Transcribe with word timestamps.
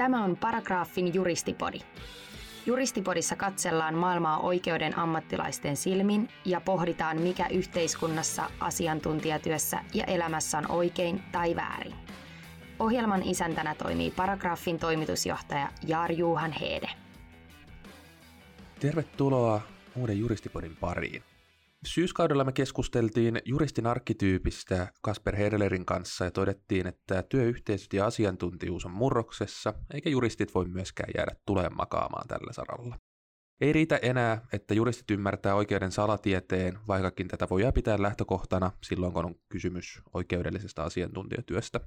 Tämä 0.00 0.24
on 0.24 0.36
Paragraafin 0.36 1.14
juristipodi. 1.14 1.78
Juristipodissa 2.66 3.36
katsellaan 3.36 3.94
maailmaa 3.94 4.38
oikeuden 4.38 4.98
ammattilaisten 4.98 5.76
silmin 5.76 6.28
ja 6.44 6.60
pohditaan, 6.60 7.20
mikä 7.20 7.46
yhteiskunnassa, 7.48 8.50
asiantuntijatyössä 8.60 9.78
ja 9.94 10.04
elämässä 10.04 10.58
on 10.58 10.70
oikein 10.70 11.22
tai 11.32 11.56
väärin. 11.56 11.94
Ohjelman 12.78 13.22
isäntänä 13.22 13.74
toimii 13.74 14.10
Paragraafin 14.10 14.78
toimitusjohtaja 14.78 15.68
Jaar 15.86 16.12
Juhan 16.12 16.52
Heede. 16.52 16.90
Tervetuloa 18.80 19.60
uuden 19.96 20.18
juristipodin 20.18 20.76
pariin. 20.76 21.29
Syyskaudella 21.86 22.44
me 22.44 22.52
keskusteltiin 22.52 23.40
juristin 23.44 23.86
arkkityypistä 23.86 24.92
Kasper 25.02 25.36
Herlerin 25.36 25.86
kanssa 25.86 26.24
ja 26.24 26.30
todettiin, 26.30 26.86
että 26.86 27.22
työyhteisöt 27.22 27.92
ja 27.92 28.06
asiantuntijuus 28.06 28.84
on 28.84 28.90
murroksessa, 28.90 29.74
eikä 29.94 30.10
juristit 30.10 30.54
voi 30.54 30.64
myöskään 30.64 31.10
jäädä 31.16 31.32
tuleen 31.46 31.76
makaamaan 31.76 32.28
tällä 32.28 32.52
saralla. 32.52 32.96
Ei 33.60 33.72
riitä 33.72 33.96
enää, 33.96 34.46
että 34.52 34.74
juristit 34.74 35.10
ymmärtää 35.10 35.54
oikeuden 35.54 35.92
salatieteen, 35.92 36.78
vaikkakin 36.88 37.28
tätä 37.28 37.46
voi 37.50 37.62
pitää 37.74 38.02
lähtökohtana 38.02 38.70
silloin, 38.82 39.12
kun 39.12 39.24
on 39.24 39.34
kysymys 39.48 40.02
oikeudellisesta 40.14 40.82
asiantuntijatyöstä. 40.82 41.80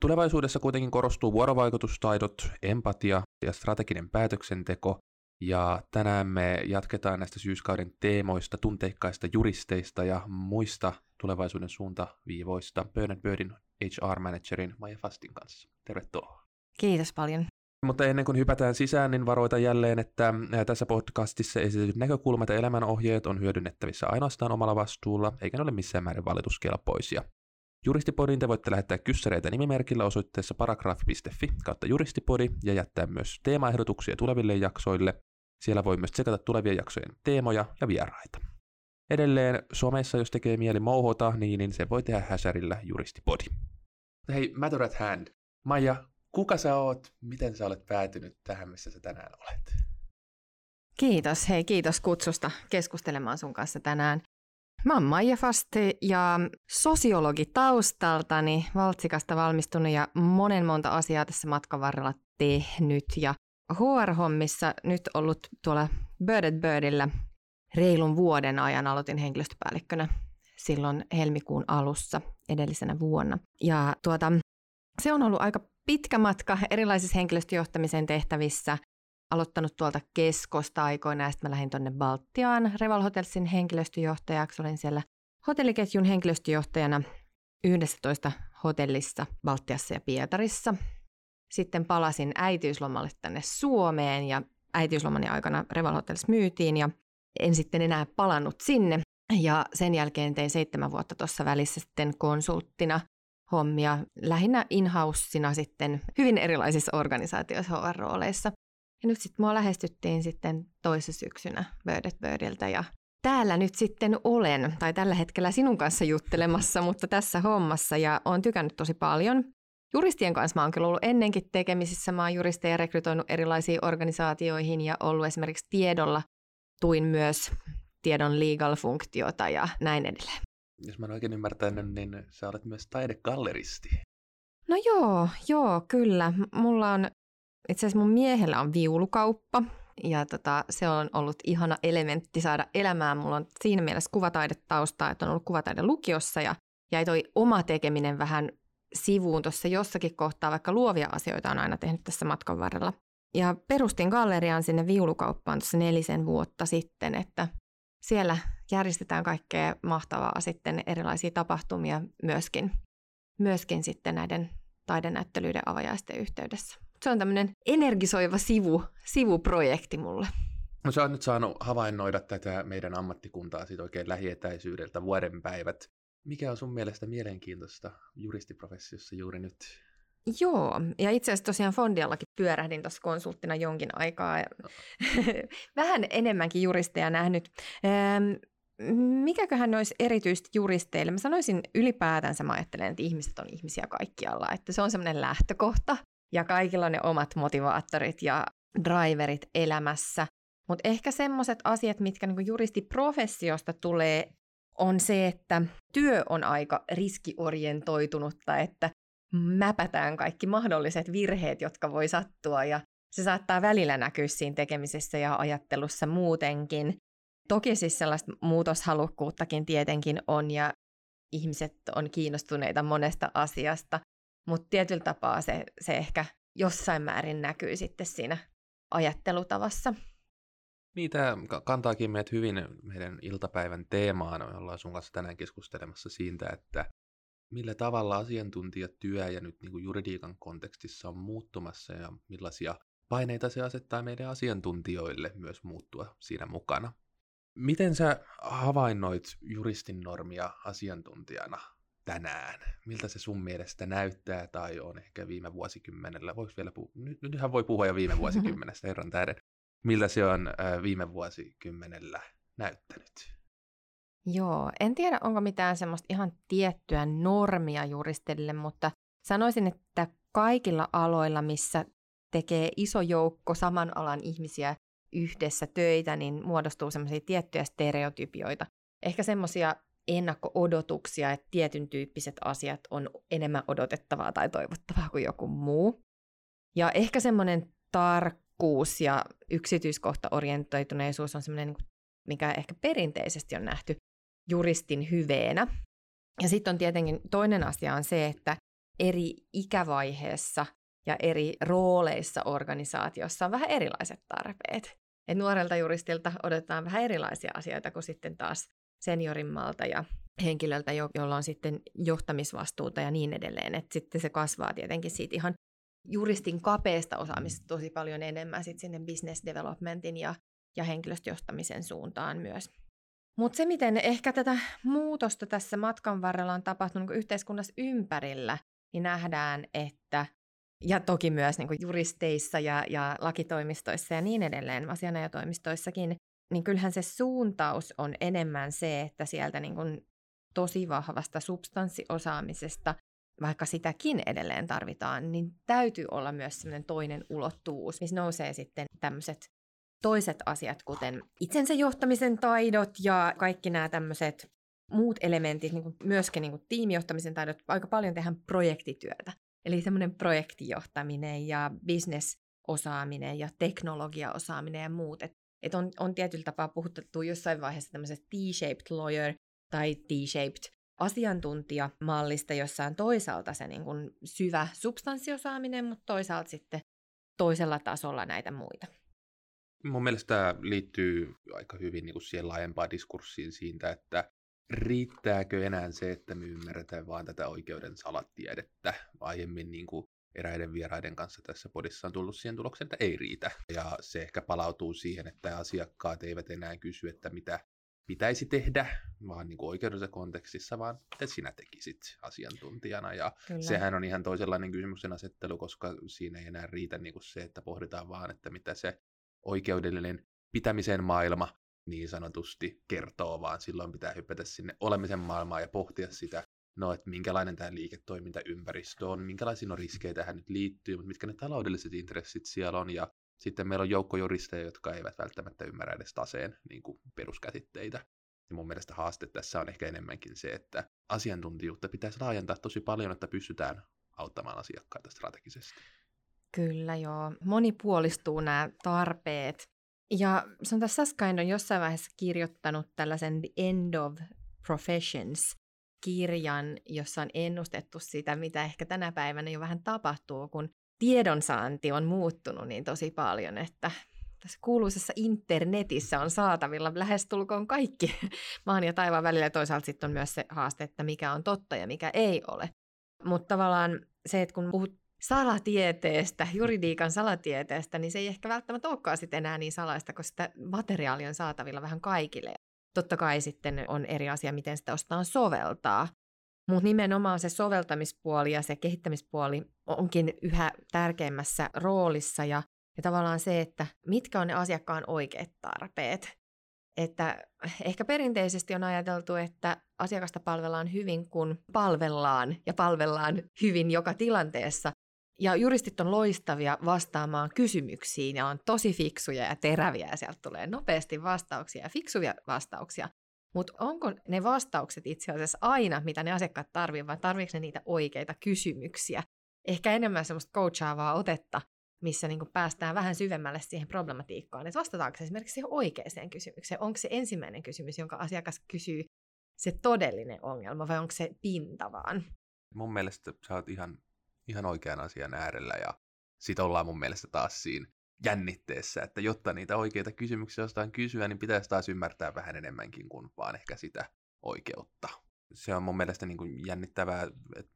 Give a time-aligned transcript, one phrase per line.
[0.00, 4.98] Tulevaisuudessa kuitenkin korostuu vuorovaikutustaidot, empatia ja strateginen päätöksenteko,
[5.40, 13.52] ja tänään me jatketaan näistä syyskauden teemoista, tunteikkaista juristeista ja muista tulevaisuuden suuntaviivoista Burn Birdin
[13.84, 15.68] HR-managerin Maija Fastin kanssa.
[15.84, 16.44] Tervetuloa.
[16.78, 17.46] Kiitos paljon.
[17.86, 20.34] Mutta ennen kuin hypätään sisään, niin varoitan jälleen, että
[20.66, 26.04] tässä podcastissa esitetyt näkökulmat ja elämänohjeet on hyödynnettävissä ainoastaan omalla vastuulla, eikä ne ole missään
[26.04, 27.24] määrin valituskelpoisia.
[27.86, 34.54] Juristipodin te voitte lähettää kyssäreitä nimimerkillä osoitteessa paragraafi.fi kautta juristipodi ja jättää myös teemaehdotuksia tuleville
[34.54, 35.14] jaksoille.
[35.64, 38.38] Siellä voi myös tsekata tulevien jaksojen teemoja ja vieraita.
[39.10, 43.44] Edelleen somessa, jos tekee mieli mouhota, niin, niin se voi tehdä häsärillä juristipodi.
[44.28, 45.28] Hei, matter at hand.
[45.64, 47.12] Maija, kuka sä oot?
[47.20, 49.84] Miten sä olet päätynyt tähän, missä sä tänään olet?
[50.98, 51.48] Kiitos.
[51.48, 54.22] Hei, kiitos kutsusta keskustelemaan sun kanssa tänään.
[54.84, 56.40] Mä oon Maija Faste ja
[56.70, 63.04] sosiologi taustaltani, Valtsikasta valmistunut ja monen monta asiaa tässä matkan varrella tehnyt.
[63.16, 63.34] Ja
[63.72, 65.88] HR-hommissa nyt ollut tuolla
[66.24, 67.08] Birded Birdillä
[67.74, 70.08] reilun vuoden ajan aloitin henkilöstöpäällikkönä
[70.56, 73.38] silloin helmikuun alussa edellisenä vuonna.
[73.62, 74.32] Ja tuota,
[75.02, 78.78] se on ollut aika pitkä matka erilaisissa henkilöstöjohtamisen tehtävissä
[79.30, 84.62] aloittanut tuolta keskosta aikoina ja sitten mä lähdin tuonne Baltiaan Reval Hotelsin henkilöstöjohtajaksi.
[84.62, 85.02] Olin siellä
[85.46, 87.02] hotelliketjun henkilöstöjohtajana
[87.64, 88.32] 11
[88.64, 90.74] hotellissa Baltiassa ja Pietarissa.
[91.54, 94.42] Sitten palasin äitiyslomalle tänne Suomeen ja
[94.74, 96.90] äitiyslomani aikana Reval Hotels myytiin ja
[97.40, 99.00] en sitten enää palannut sinne.
[99.40, 103.00] Ja sen jälkeen tein seitsemän vuotta tuossa välissä sitten konsulttina
[103.52, 104.90] hommia, lähinnä in
[105.52, 108.52] sitten hyvin erilaisissa organisaatioissa HR-rooleissa.
[109.04, 112.84] Ja nyt sitten mua lähestyttiin sitten toisessa syksynä Birdet Birdiltä ja
[113.22, 118.42] täällä nyt sitten olen, tai tällä hetkellä sinun kanssa juttelemassa, mutta tässä hommassa ja olen
[118.42, 119.44] tykännyt tosi paljon.
[119.94, 122.12] Juristien kanssa mä oon kyllä ollut ennenkin tekemisissä.
[122.12, 126.22] Mä oon juristeja rekrytoinut erilaisiin organisaatioihin ja ollut esimerkiksi tiedolla.
[126.80, 127.52] Tuin myös
[128.02, 130.42] tiedon legal-funktiota ja näin edelleen.
[130.78, 133.88] Jos mä oon oikein ymmärtänyt, niin sä olet myös taidegalleristi.
[134.68, 136.32] No joo, joo, kyllä.
[136.54, 137.10] Mulla on
[137.68, 139.62] itse asiassa mun miehellä on viulukauppa
[140.04, 143.18] ja tota, se on ollut ihana elementti saada elämään.
[143.18, 146.54] Mulla on siinä mielessä kuvataidetaustaa, että on ollut kuvataide lukiossa ja
[146.92, 148.50] jäi toi oma tekeminen vähän
[148.94, 152.92] sivuun tuossa jossakin kohtaa, vaikka luovia asioita on aina tehnyt tässä matkan varrella.
[153.34, 157.48] Ja perustin galleriaan sinne viulukauppaan tuossa nelisen vuotta sitten, että
[158.02, 158.38] siellä
[158.72, 162.72] järjestetään kaikkea mahtavaa sitten erilaisia tapahtumia myöskin,
[163.38, 164.50] myöskin sitten näiden
[164.86, 170.26] taidenäyttelyiden avajaisten yhteydessä se on tämmöinen energisoiva sivu, sivuprojekti mulle.
[170.84, 175.90] No sä oot nyt saanut havainnoida tätä meidän ammattikuntaa siitä oikein lähietäisyydeltä vuoden päivät.
[176.24, 179.56] Mikä on sun mielestä mielenkiintoista juristiprofessiossa juuri nyt?
[180.40, 184.38] Joo, ja itse asiassa tosiaan Fondiallakin pyörähdin tuossa konsulttina jonkin aikaa.
[184.38, 184.68] No.
[185.76, 187.48] Vähän enemmänkin juristeja nähnyt.
[187.84, 188.32] Ähm,
[189.24, 191.12] mikäköhän olisi erityisesti juristeille?
[191.12, 195.96] Mä sanoisin ylipäätänsä, mä ajattelen, että ihmiset on ihmisiä kaikkialla, että se on semmoinen lähtökohta
[196.32, 198.46] ja kaikilla ne omat motivaattorit ja
[198.84, 200.26] driverit elämässä.
[200.68, 204.28] Mutta ehkä semmoiset asiat, mitkä niinku juristiprofessiosta tulee,
[204.78, 205.62] on se, että
[205.92, 208.90] työ on aika riskiorientoitunutta, että
[209.32, 212.80] mäpätään kaikki mahdolliset virheet, jotka voi sattua ja
[213.12, 216.96] se saattaa välillä näkyä siinä tekemisessä ja ajattelussa muutenkin.
[217.48, 220.72] Toki siis sellaista muutoshalukkuuttakin tietenkin on ja
[221.32, 224.00] ihmiset on kiinnostuneita monesta asiasta,
[224.46, 226.24] mutta tietyllä tapaa se, se ehkä
[226.54, 228.38] jossain määrin näkyy sitten siinä
[228.90, 229.94] ajattelutavassa.
[231.10, 234.40] Tämä kantaakin meidät hyvin meidän iltapäivän teemaan.
[234.40, 236.90] Me ollaan sun kanssa tänään keskustelemassa siitä, että
[237.50, 242.74] millä tavalla asiantuntijatyö ja nyt niin kuin juridiikan kontekstissa on muuttumassa ja millaisia
[243.08, 246.92] paineita se asettaa meidän asiantuntijoille myös muuttua siinä mukana.
[247.54, 251.60] Miten sä havainnoit juristin normia asiantuntijana
[252.04, 252.60] tänään?
[252.86, 256.36] Miltä se sun mielestä näyttää tai on ehkä viime vuosikymmenellä?
[256.36, 256.92] Voiko vielä puhua?
[256.94, 259.36] Nyt, nythän voi puhua jo viime vuosikymmenestä, herran tähden.
[259.84, 262.20] Miltä se on äh, viime vuosikymmenellä
[262.56, 263.34] näyttänyt?
[264.26, 268.90] Joo, en tiedä onko mitään semmoista ihan tiettyä normia juristille, mutta
[269.24, 271.84] sanoisin, että kaikilla aloilla, missä
[272.30, 274.76] tekee iso joukko saman alan ihmisiä
[275.12, 278.66] yhdessä töitä, niin muodostuu semmoisia tiettyjä stereotypioita.
[279.02, 279.76] Ehkä semmoisia
[280.08, 286.00] ennakko-odotuksia, että tietyn tyyppiset asiat on enemmän odotettavaa tai toivottavaa kuin joku muu.
[286.76, 291.86] Ja ehkä semmoinen tarkkuus ja yksityiskohtaorientoituneisuus on semmoinen, niin
[292.28, 293.96] mikä ehkä perinteisesti on nähty
[294.50, 295.66] juristin hyveenä.
[296.42, 298.56] Ja sitten on tietenkin toinen asia on se, että
[298.98, 300.66] eri ikävaiheessa
[301.06, 304.98] ja eri rooleissa organisaatiossa on vähän erilaiset tarpeet.
[305.28, 308.68] Et nuorelta juristilta odotetaan vähän erilaisia asioita kuin sitten taas
[309.00, 310.04] seniorimmalta ja
[310.44, 313.74] henkilöltä, jolla on sitten johtamisvastuuta ja niin edelleen.
[313.74, 315.54] Et sitten se kasvaa tietenkin siitä ihan
[316.08, 320.34] juristin kapeasta osaamisesta tosi paljon enemmän sit sinne business developmentin ja,
[320.76, 322.70] ja henkilöstöjohtamisen suuntaan myös.
[323.38, 328.58] Mutta se, miten ehkä tätä muutosta tässä matkan varrella on tapahtunut niin yhteiskunnassa ympärillä,
[328.92, 330.26] niin nähdään, että
[330.84, 336.16] ja toki myös niin juristeissa ja, ja lakitoimistoissa ja niin edelleen, asianajatoimistoissakin,
[336.52, 340.06] niin kyllähän se suuntaus on enemmän se, että sieltä niin kuin
[340.54, 342.94] tosi vahvasta substanssiosaamisesta,
[343.40, 349.50] vaikka sitäkin edelleen tarvitaan, niin täytyy olla myös sellainen toinen ulottuvuus, missä nousee sitten tämmöiset
[350.02, 354.52] toiset asiat, kuten itsensä johtamisen taidot ja kaikki nämä tämmöiset
[354.90, 359.32] muut elementit, niin kuin myöskin niin kuin tiimijohtamisen taidot, aika paljon tehdään projektityötä.
[359.64, 365.22] Eli semmoinen projektijohtaminen ja bisnesosaaminen ja teknologiaosaaminen ja muut.
[365.22, 369.34] Et, et on, on tietyllä tapaa puhuttu jossain vaiheessa tämmöisestä T-shaped lawyer
[369.70, 376.80] tai T-shaped asiantuntijamallista, jossa on toisaalta se niin kuin syvä substanssiosaaminen, mutta toisaalta sitten
[377.36, 378.86] toisella tasolla näitä muita.
[379.84, 384.30] Mun mielestä tämä liittyy aika hyvin niin kuin siihen laajempaan diskurssiin siitä, että
[384.70, 388.94] riittääkö enää se, että me ymmärretään vaan tätä oikeuden salatiedettä.
[389.20, 393.50] Aiemmin niin kuin eräiden vieraiden kanssa tässä podissa on tullut siihen tulokseen, että ei riitä.
[393.74, 397.60] Ja se ehkä palautuu siihen, että asiakkaat eivät enää kysy, että mitä
[398.06, 398.86] pitäisi tehdä,
[399.28, 403.14] vaan niin oikeudellisessa kontekstissa, vaan mitä sinä tekisit asiantuntijana.
[403.14, 403.62] Ja Kyllä.
[403.62, 407.62] sehän on ihan toisenlainen kysymyksen asettelu, koska siinä ei enää riitä niin kuin se, että
[407.62, 409.00] pohditaan vaan, että mitä se
[409.42, 416.10] oikeudellinen pitämisen maailma niin sanotusti kertoo, vaan silloin pitää hypätä sinne olemisen maailmaan ja pohtia
[416.10, 421.26] sitä, no, että minkälainen tämä liiketoimintaympäristö on, minkälaisia no riskejä tähän nyt liittyy, mutta mitkä
[421.26, 425.94] ne taloudelliset intressit siellä on, ja sitten meillä on joukko juristeja, jotka eivät välttämättä ymmärrä
[425.94, 427.98] edes taseen niin kuin peruskäsitteitä.
[428.50, 433.12] Ja mun mielestä haaste tässä on ehkä enemmänkin se, että asiantuntijuutta pitäisi laajentaa tosi paljon,
[433.12, 433.82] että pystytään
[434.16, 435.80] auttamaan asiakkaita strategisesti.
[436.52, 437.32] Kyllä joo.
[437.44, 439.68] Monipuolistuu nämä tarpeet.
[440.10, 440.46] Ja
[440.80, 444.18] tässä Saskain on jossain vaiheessa kirjoittanut tällaisen The End of
[444.66, 445.56] Professions
[446.04, 450.68] kirjan, jossa on ennustettu sitä, mitä ehkä tänä päivänä jo vähän tapahtuu, kun
[450.98, 453.90] tiedonsaanti on muuttunut niin tosi paljon, että
[454.42, 458.14] tässä kuuluisessa internetissä on saatavilla lähestulkoon kaikki
[458.66, 459.50] maan ja taivaan välillä.
[459.50, 462.70] Toisaalta sitten on myös se haaste, että mikä on totta ja mikä ei ole.
[463.24, 469.18] Mutta tavallaan se, että kun puhut salatieteestä, juridiikan salatieteestä, niin se ei ehkä välttämättä olekaan
[469.18, 472.54] sitten enää niin salaista, koska sitä materiaalia on saatavilla vähän kaikille.
[472.94, 476.08] Totta kai sitten on eri asia, miten sitä ostaa soveltaa.
[476.68, 482.62] Mutta nimenomaan se soveltamispuoli ja se kehittämispuoli onkin yhä tärkeimmässä roolissa ja,
[482.96, 486.32] ja tavallaan se, että mitkä on ne asiakkaan oikeat tarpeet.
[486.96, 487.42] Että
[487.84, 494.92] ehkä perinteisesti on ajateltu, että asiakasta palvellaan hyvin, kun palvellaan ja palvellaan hyvin joka tilanteessa,
[495.40, 500.66] ja juristit on loistavia vastaamaan kysymyksiin ja on tosi fiksuja ja teräviä ja sieltä tulee
[500.66, 503.08] nopeasti vastauksia ja fiksuja vastauksia.
[503.54, 507.82] Mutta onko ne vastaukset itse asiassa aina, mitä ne asiakkaat tarvitsevat, vai tarvitseeko ne niitä
[507.86, 509.22] oikeita kysymyksiä?
[509.68, 511.60] Ehkä enemmän semmoista coachaavaa otetta,
[512.02, 516.82] missä niin päästään vähän syvemmälle siihen problematiikkaan, että vastataanko esimerkiksi siihen oikeaan kysymykseen.
[516.82, 519.04] Onko se ensimmäinen kysymys, jonka asiakas kysyy,
[519.58, 522.24] se todellinen ongelma vai onko se pinta vaan?
[522.74, 523.98] Mun mielestä sä oot ihan
[524.48, 525.94] ihan oikean asian äärellä ja
[526.38, 527.86] sit ollaan mun mielestä taas siinä
[528.24, 533.30] jännitteessä, että jotta niitä oikeita kysymyksiä jostain kysyä, niin pitäisi taas ymmärtää vähän enemmänkin kuin
[533.36, 534.10] vaan ehkä sitä
[534.42, 535.08] oikeutta.
[535.54, 537.28] Se on mun mielestä niin kuin jännittävää,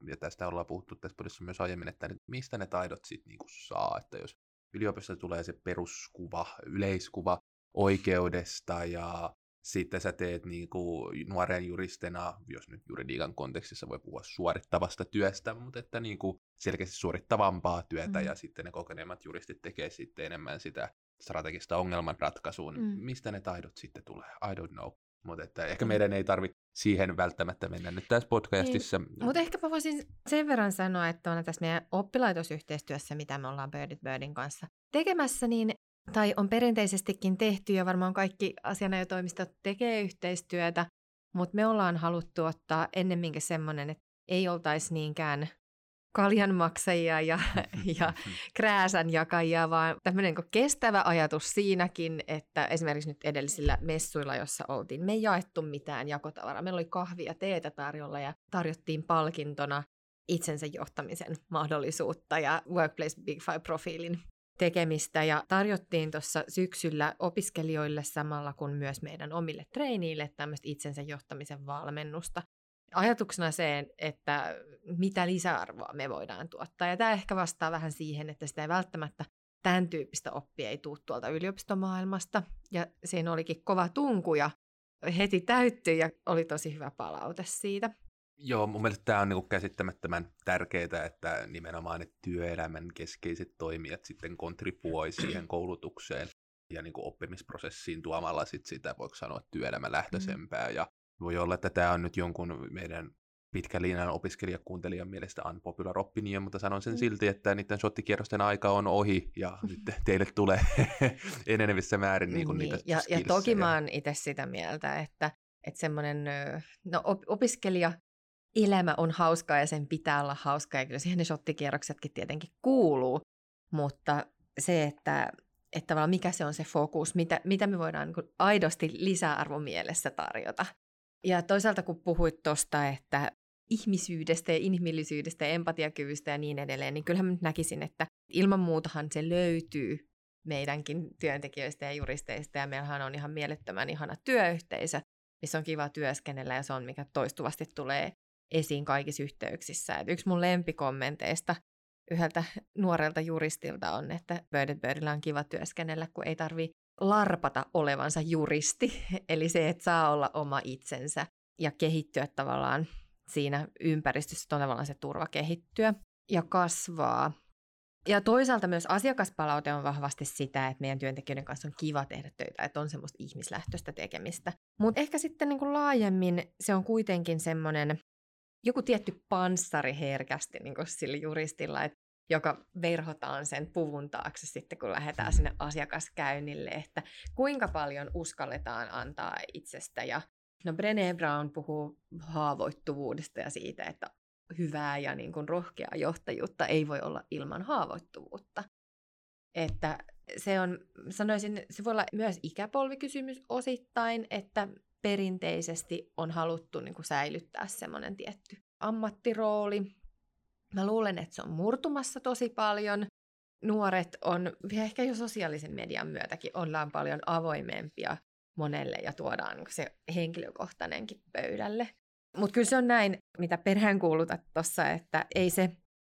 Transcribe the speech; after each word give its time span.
ja 0.06 0.16
tästä 0.16 0.48
ollaan 0.48 0.66
puhuttu 0.66 0.96
tässä 0.96 1.16
podissa 1.16 1.44
myös 1.44 1.60
aiemmin, 1.60 1.88
että 1.88 2.08
mistä 2.26 2.58
ne 2.58 2.66
taidot 2.66 3.04
sitten 3.04 3.28
niin 3.28 3.38
saa, 3.68 3.98
että 4.00 4.18
jos 4.18 4.38
yliopistossa 4.74 5.20
tulee 5.20 5.42
se 5.42 5.52
peruskuva, 5.52 6.46
yleiskuva 6.66 7.38
oikeudesta 7.74 8.84
ja 8.84 9.36
sitten 9.62 10.00
sä 10.00 10.12
teet 10.12 10.46
niin 10.46 10.68
kuin 10.68 11.28
nuoren 11.28 11.66
juristina, 11.66 12.34
jos 12.46 12.68
nyt 12.68 12.82
juridiikan 12.88 13.34
kontekstissa 13.34 13.88
voi 13.88 13.98
puhua 13.98 14.20
suorittavasta 14.24 15.04
työstä, 15.04 15.54
mutta 15.54 15.78
että 15.78 16.00
niin 16.00 16.18
kuin 16.18 16.40
selkeästi 16.58 16.96
suorittavampaa 16.96 17.82
työtä 17.82 18.18
mm. 18.18 18.24
ja 18.24 18.34
sitten 18.34 18.64
ne 18.64 18.70
kokeneemmat 18.70 19.24
juristit 19.24 19.62
tekee 19.62 19.90
sitten 19.90 20.26
enemmän 20.26 20.60
sitä 20.60 20.94
strategista 21.20 21.76
ongelmanratkaisuun. 21.76 22.74
Mm. 22.74 22.96
Mistä 22.98 23.32
ne 23.32 23.40
taidot 23.40 23.76
sitten 23.76 24.04
tulee? 24.04 24.28
I 24.50 24.54
don't 24.54 24.72
know. 24.72 24.92
Mutta 25.24 25.44
että 25.44 25.66
ehkä 25.66 25.84
mm. 25.84 25.88
meidän 25.88 26.12
ei 26.12 26.24
tarvitse 26.24 26.58
siihen 26.74 27.16
välttämättä 27.16 27.68
mennä 27.68 27.90
nyt 27.90 28.04
tässä 28.08 28.28
podcastissa. 28.28 28.98
Niin. 28.98 29.24
Mutta 29.24 29.40
ehkä 29.40 29.58
mä 29.62 29.70
voisin 29.70 30.02
sen 30.28 30.46
verran 30.46 30.72
sanoa, 30.72 31.08
että 31.08 31.32
on 31.32 31.44
tässä 31.44 31.60
meidän 31.60 31.86
oppilaitosyhteistyössä, 31.92 33.14
mitä 33.14 33.38
me 33.38 33.48
ollaan 33.48 33.70
Birdit 33.70 34.00
Birdin 34.00 34.34
kanssa 34.34 34.66
tekemässä, 34.92 35.48
niin 35.48 35.70
tai 36.12 36.34
on 36.36 36.48
perinteisestikin 36.48 37.38
tehty 37.38 37.72
ja 37.72 37.86
varmaan 37.86 38.14
kaikki 38.14 38.54
asianajotoimistot 38.62 39.48
tekee 39.62 40.00
yhteistyötä, 40.00 40.86
mutta 41.34 41.56
me 41.56 41.66
ollaan 41.66 41.96
haluttu 41.96 42.44
ottaa 42.44 42.88
ennemminkin 42.96 43.42
semmoinen, 43.42 43.90
että 43.90 44.04
ei 44.28 44.48
oltaisi 44.48 44.94
niinkään 44.94 45.48
kaljanmaksajia 46.16 47.20
ja, 47.20 47.38
ja 48.00 48.12
krääsän 48.54 49.12
jakajia, 49.12 49.70
vaan 49.70 49.96
tämmöinen 50.02 50.34
kestävä 50.50 51.02
ajatus 51.06 51.50
siinäkin, 51.50 52.20
että 52.28 52.66
esimerkiksi 52.66 53.10
nyt 53.10 53.24
edellisillä 53.24 53.78
messuilla, 53.80 54.36
jossa 54.36 54.64
oltiin, 54.68 55.04
me 55.04 55.12
ei 55.12 55.22
jaettu 55.22 55.62
mitään 55.62 56.08
jakotavaraa. 56.08 56.62
Meillä 56.62 56.76
oli 56.76 56.84
kahvia 56.84 57.26
ja 57.26 57.34
teetä 57.34 57.70
tarjolla 57.70 58.20
ja 58.20 58.34
tarjottiin 58.50 59.02
palkintona 59.02 59.82
itsensä 60.28 60.66
johtamisen 60.66 61.36
mahdollisuutta 61.50 62.38
ja 62.38 62.62
Workplace 62.70 63.22
Big 63.24 63.42
Five-profiilin 63.42 64.18
tekemistä 64.58 65.24
ja 65.24 65.44
tarjottiin 65.48 66.10
tuossa 66.10 66.44
syksyllä 66.48 67.14
opiskelijoille 67.18 68.04
samalla 68.04 68.52
kuin 68.52 68.74
myös 68.74 69.02
meidän 69.02 69.32
omille 69.32 69.66
treiniille 69.72 70.30
tämmöistä 70.36 70.68
itsensä 70.68 71.02
johtamisen 71.02 71.66
valmennusta. 71.66 72.42
Ajatuksena 72.94 73.50
se, 73.50 73.86
että 73.98 74.56
mitä 74.96 75.26
lisäarvoa 75.26 75.92
me 75.92 76.08
voidaan 76.08 76.48
tuottaa. 76.48 76.88
Ja 76.88 76.96
tämä 76.96 77.12
ehkä 77.12 77.36
vastaa 77.36 77.70
vähän 77.70 77.92
siihen, 77.92 78.30
että 78.30 78.46
sitä 78.46 78.62
ei 78.62 78.68
välttämättä 78.68 79.24
tämän 79.62 79.88
tyyppistä 79.88 80.32
oppia 80.32 80.70
ei 80.70 80.78
tule 80.78 80.98
tuolta 81.06 81.28
yliopistomaailmasta. 81.28 82.42
Ja 82.70 82.86
siinä 83.04 83.32
olikin 83.32 83.64
kova 83.64 83.88
tunku 83.88 84.34
ja 84.34 84.50
heti 85.18 85.40
täyttyi 85.40 85.98
ja 85.98 86.10
oli 86.26 86.44
tosi 86.44 86.74
hyvä 86.74 86.90
palaute 86.96 87.44
siitä. 87.46 87.90
Joo, 88.40 88.66
mun 88.66 88.82
mielestä 88.82 89.04
tämä 89.04 89.20
on 89.20 89.28
niinku 89.28 89.48
käsittämättömän 89.48 90.32
tärkeää, 90.44 91.04
että 91.06 91.44
nimenomaan 91.46 92.00
ne 92.00 92.08
työelämän 92.22 92.88
keskeiset 92.94 93.54
toimijat 93.58 94.04
sitten 94.04 94.36
kontribuoi 94.36 95.12
siihen 95.12 95.48
koulutukseen 95.54 96.28
ja 96.70 96.82
niinku 96.82 97.06
oppimisprosessiin 97.06 98.02
tuomalla 98.02 98.44
sit 98.44 98.66
sitä, 98.66 98.94
voiko 98.98 99.14
sanoa, 99.14 99.40
työelämälähtöisempää. 99.50 100.68
Mm. 100.68 100.74
Ja 100.74 100.90
voi 101.20 101.38
olla, 101.38 101.54
että 101.54 101.70
tämä 101.70 101.92
on 101.92 102.02
nyt 102.02 102.16
jonkun 102.16 102.66
meidän 102.70 103.10
pitkän 103.50 103.82
linjan 103.82 104.08
opiskelijakuuntelijan 104.08 105.08
mielestä 105.08 105.42
unpopular 105.50 105.98
opinion, 105.98 106.42
mutta 106.42 106.58
sanon 106.58 106.82
sen 106.82 106.92
mm. 106.92 106.98
silti, 106.98 107.28
että 107.28 107.54
niiden 107.54 107.78
shottikierrosten 107.78 108.40
aika 108.40 108.70
on 108.70 108.86
ohi 108.86 109.30
ja 109.36 109.58
mm. 109.62 109.68
nyt 109.68 109.80
teille 110.04 110.26
tulee 110.34 110.60
enenevissä 111.46 111.98
määrin 111.98 112.30
niinku 112.30 112.52
niin, 112.52 112.70
niitä 112.70 112.84
ja, 112.86 113.00
ja 113.08 113.20
toki 113.28 113.54
mä 113.54 113.74
oon 113.74 113.88
itse 113.88 114.14
sitä 114.14 114.46
mieltä, 114.46 115.00
että, 115.00 115.30
että 115.64 115.80
semmoinen 115.80 116.24
no, 116.84 117.00
op- 117.04 117.24
opiskelija 117.26 117.92
elämä 118.56 118.94
on 118.96 119.10
hauskaa 119.10 119.58
ja 119.58 119.66
sen 119.66 119.86
pitää 119.86 120.22
olla 120.22 120.36
hauskaa 120.40 120.80
ja 120.80 120.86
kyllä 120.86 120.98
siihen 120.98 121.18
ne 121.18 121.24
shottikierroksetkin 121.24 122.12
tietenkin 122.12 122.50
kuuluu, 122.62 123.20
mutta 123.72 124.26
se, 124.58 124.84
että, 124.84 125.32
että 125.72 125.86
tavallaan 125.86 126.10
mikä 126.10 126.32
se 126.32 126.44
on 126.44 126.54
se 126.54 126.64
fokus, 126.64 127.14
mitä, 127.14 127.40
mitä 127.44 127.66
me 127.66 127.78
voidaan 127.78 128.08
niin 128.08 128.32
aidosti 128.38 128.90
lisäarvon 128.92 129.62
mielessä 129.62 130.10
tarjota. 130.10 130.66
Ja 131.24 131.42
toisaalta 131.42 131.82
kun 131.82 132.02
puhuit 132.02 132.42
tuosta, 132.42 132.88
että 132.88 133.32
ihmisyydestä 133.70 134.52
ja 134.52 134.58
inhimillisyydestä 134.58 135.46
ja 135.46 135.52
empatiakyvystä 135.52 136.30
ja 136.30 136.38
niin 136.38 136.58
edelleen, 136.58 136.94
niin 136.94 137.04
kyllähän 137.04 137.26
mä 137.26 137.36
näkisin, 137.40 137.82
että 137.82 138.06
ilman 138.28 138.60
muutahan 138.60 139.06
se 139.12 139.28
löytyy 139.28 140.08
meidänkin 140.46 141.08
työntekijöistä 141.20 141.84
ja 141.84 141.92
juristeista, 141.92 142.58
ja 142.58 142.66
meillähän 142.66 143.02
on 143.02 143.14
ihan 143.14 143.30
mielettömän 143.30 143.90
ihana 143.90 144.14
työyhteisö, 144.24 145.00
missä 145.42 145.58
on 145.58 145.64
kiva 145.64 145.88
työskennellä, 145.88 146.54
ja 146.54 146.62
se 146.62 146.72
on 146.72 146.84
mikä 146.84 147.06
toistuvasti 147.12 147.64
tulee 147.74 148.12
esiin 148.50 148.84
kaikissa 148.84 149.22
yhteyksissä. 149.22 149.94
Et 149.94 150.08
yksi 150.08 150.28
mun 150.28 150.40
lempikommenteista 150.40 151.56
yhdeltä 152.10 152.44
nuorelta 152.78 153.20
juristilta 153.20 153.92
on, 153.92 154.10
että 154.10 154.42
Birded 154.50 154.78
Birdillä 154.80 155.12
on 155.12 155.20
kiva 155.20 155.44
työskennellä, 155.44 156.06
kun 156.14 156.26
ei 156.26 156.36
tarvi 156.36 156.70
larpata 157.00 157.66
olevansa 157.74 158.20
juristi. 158.20 159.04
Eli 159.28 159.48
se, 159.48 159.68
että 159.68 159.84
saa 159.84 160.12
olla 160.12 160.30
oma 160.34 160.60
itsensä 160.64 161.26
ja 161.60 161.70
kehittyä 161.70 162.26
tavallaan 162.26 162.86
siinä 163.30 163.68
ympäristössä 163.80 164.46
tavallaan 164.48 164.86
se 164.86 164.94
turva 164.94 165.26
kehittyä 165.26 165.94
ja 166.30 166.42
kasvaa. 166.42 167.32
Ja 168.08 168.20
toisaalta 168.20 168.68
myös 168.68 168.86
asiakaspalaute 168.86 169.74
on 169.74 169.82
vahvasti 169.82 170.24
sitä, 170.24 170.68
että 170.68 170.80
meidän 170.80 170.98
työntekijöiden 170.98 171.44
kanssa 171.44 171.68
on 171.68 171.74
kiva 171.78 172.04
tehdä 172.04 172.30
töitä, 172.36 172.62
että 172.62 172.80
on 172.80 172.90
semmoista 172.90 173.16
ihmislähtöistä 173.18 173.92
tekemistä. 173.92 174.52
Mutta 174.80 175.00
ehkä 175.00 175.18
sitten 175.18 175.48
niin 175.48 175.58
kuin 175.58 175.72
laajemmin 175.72 176.42
se 176.60 176.74
on 176.74 176.84
kuitenkin 176.84 177.40
semmoinen 177.40 177.98
joku 178.64 178.82
tietty 178.82 179.24
panssari 179.28 179.98
herkästi 179.98 180.58
niin 180.58 180.74
kuin 180.74 180.86
sillä 180.86 181.16
juristilla, 181.16 181.84
että 181.84 181.98
joka 182.30 182.66
verhotaan 182.82 183.46
sen 183.46 183.72
puvun 183.72 184.10
taakse 184.10 184.46
sitten, 184.46 184.78
kun 184.78 184.92
lähdetään 184.92 185.32
sinne 185.32 185.54
asiakaskäynnille, 185.58 186.70
että 186.70 187.02
kuinka 187.34 187.68
paljon 187.68 188.10
uskalletaan 188.14 188.88
antaa 188.90 189.36
itsestä. 189.54 190.04
Ja 190.04 190.20
no 190.64 190.72
Brené 190.72 191.16
Brown 191.16 191.50
puhuu 191.52 191.98
haavoittuvuudesta 192.20 193.40
ja 193.40 193.50
siitä, 193.50 193.84
että 193.84 194.06
hyvää 194.58 194.98
ja 194.98 195.14
niin 195.14 195.32
kuin 195.32 195.48
rohkeaa 195.48 195.96
johtajuutta 195.96 196.66
ei 196.66 196.88
voi 196.88 197.00
olla 197.00 197.22
ilman 197.30 197.62
haavoittuvuutta. 197.62 198.64
Että 199.54 199.98
se 200.36 200.60
on, 200.60 200.78
sanoisin, 201.10 201.66
se 201.70 201.84
voi 201.84 201.90
olla 201.90 202.06
myös 202.12 202.38
ikäpolvikysymys 202.42 203.42
osittain, 203.48 204.26
että 204.30 204.68
perinteisesti 205.02 206.12
on 206.16 206.30
haluttu 206.30 206.80
niin 206.80 206.94
kuin 206.94 207.04
säilyttää 207.04 207.66
semmoinen 207.66 208.16
tietty 208.16 208.56
ammattirooli. 208.80 209.82
Mä 210.74 210.86
luulen, 210.86 211.18
että 211.18 211.34
se 211.34 211.42
on 211.42 211.50
murtumassa 211.50 212.20
tosi 212.20 212.48
paljon. 212.48 213.06
Nuoret 213.64 214.16
on, 214.24 214.52
ehkä 214.72 215.02
jo 215.02 215.14
sosiaalisen 215.14 215.74
median 215.74 216.06
myötäkin, 216.06 216.50
ollaan 216.54 216.90
paljon 216.90 217.20
avoimempia 217.26 218.16
monelle 218.58 218.96
ja 219.02 219.12
tuodaan 219.12 219.56
niin 219.56 219.66
se 219.70 219.94
henkilökohtainenkin 220.14 221.22
pöydälle. 221.32 221.88
Mutta 222.36 222.54
kyllä 222.54 222.64
se 222.64 222.76
on 222.76 222.86
näin, 222.86 223.18
mitä 223.38 223.58
peräänkuulutat 223.58 224.40
tuossa, 224.54 224.90
että 224.90 225.26
ei 225.34 225.50
se 225.50 225.70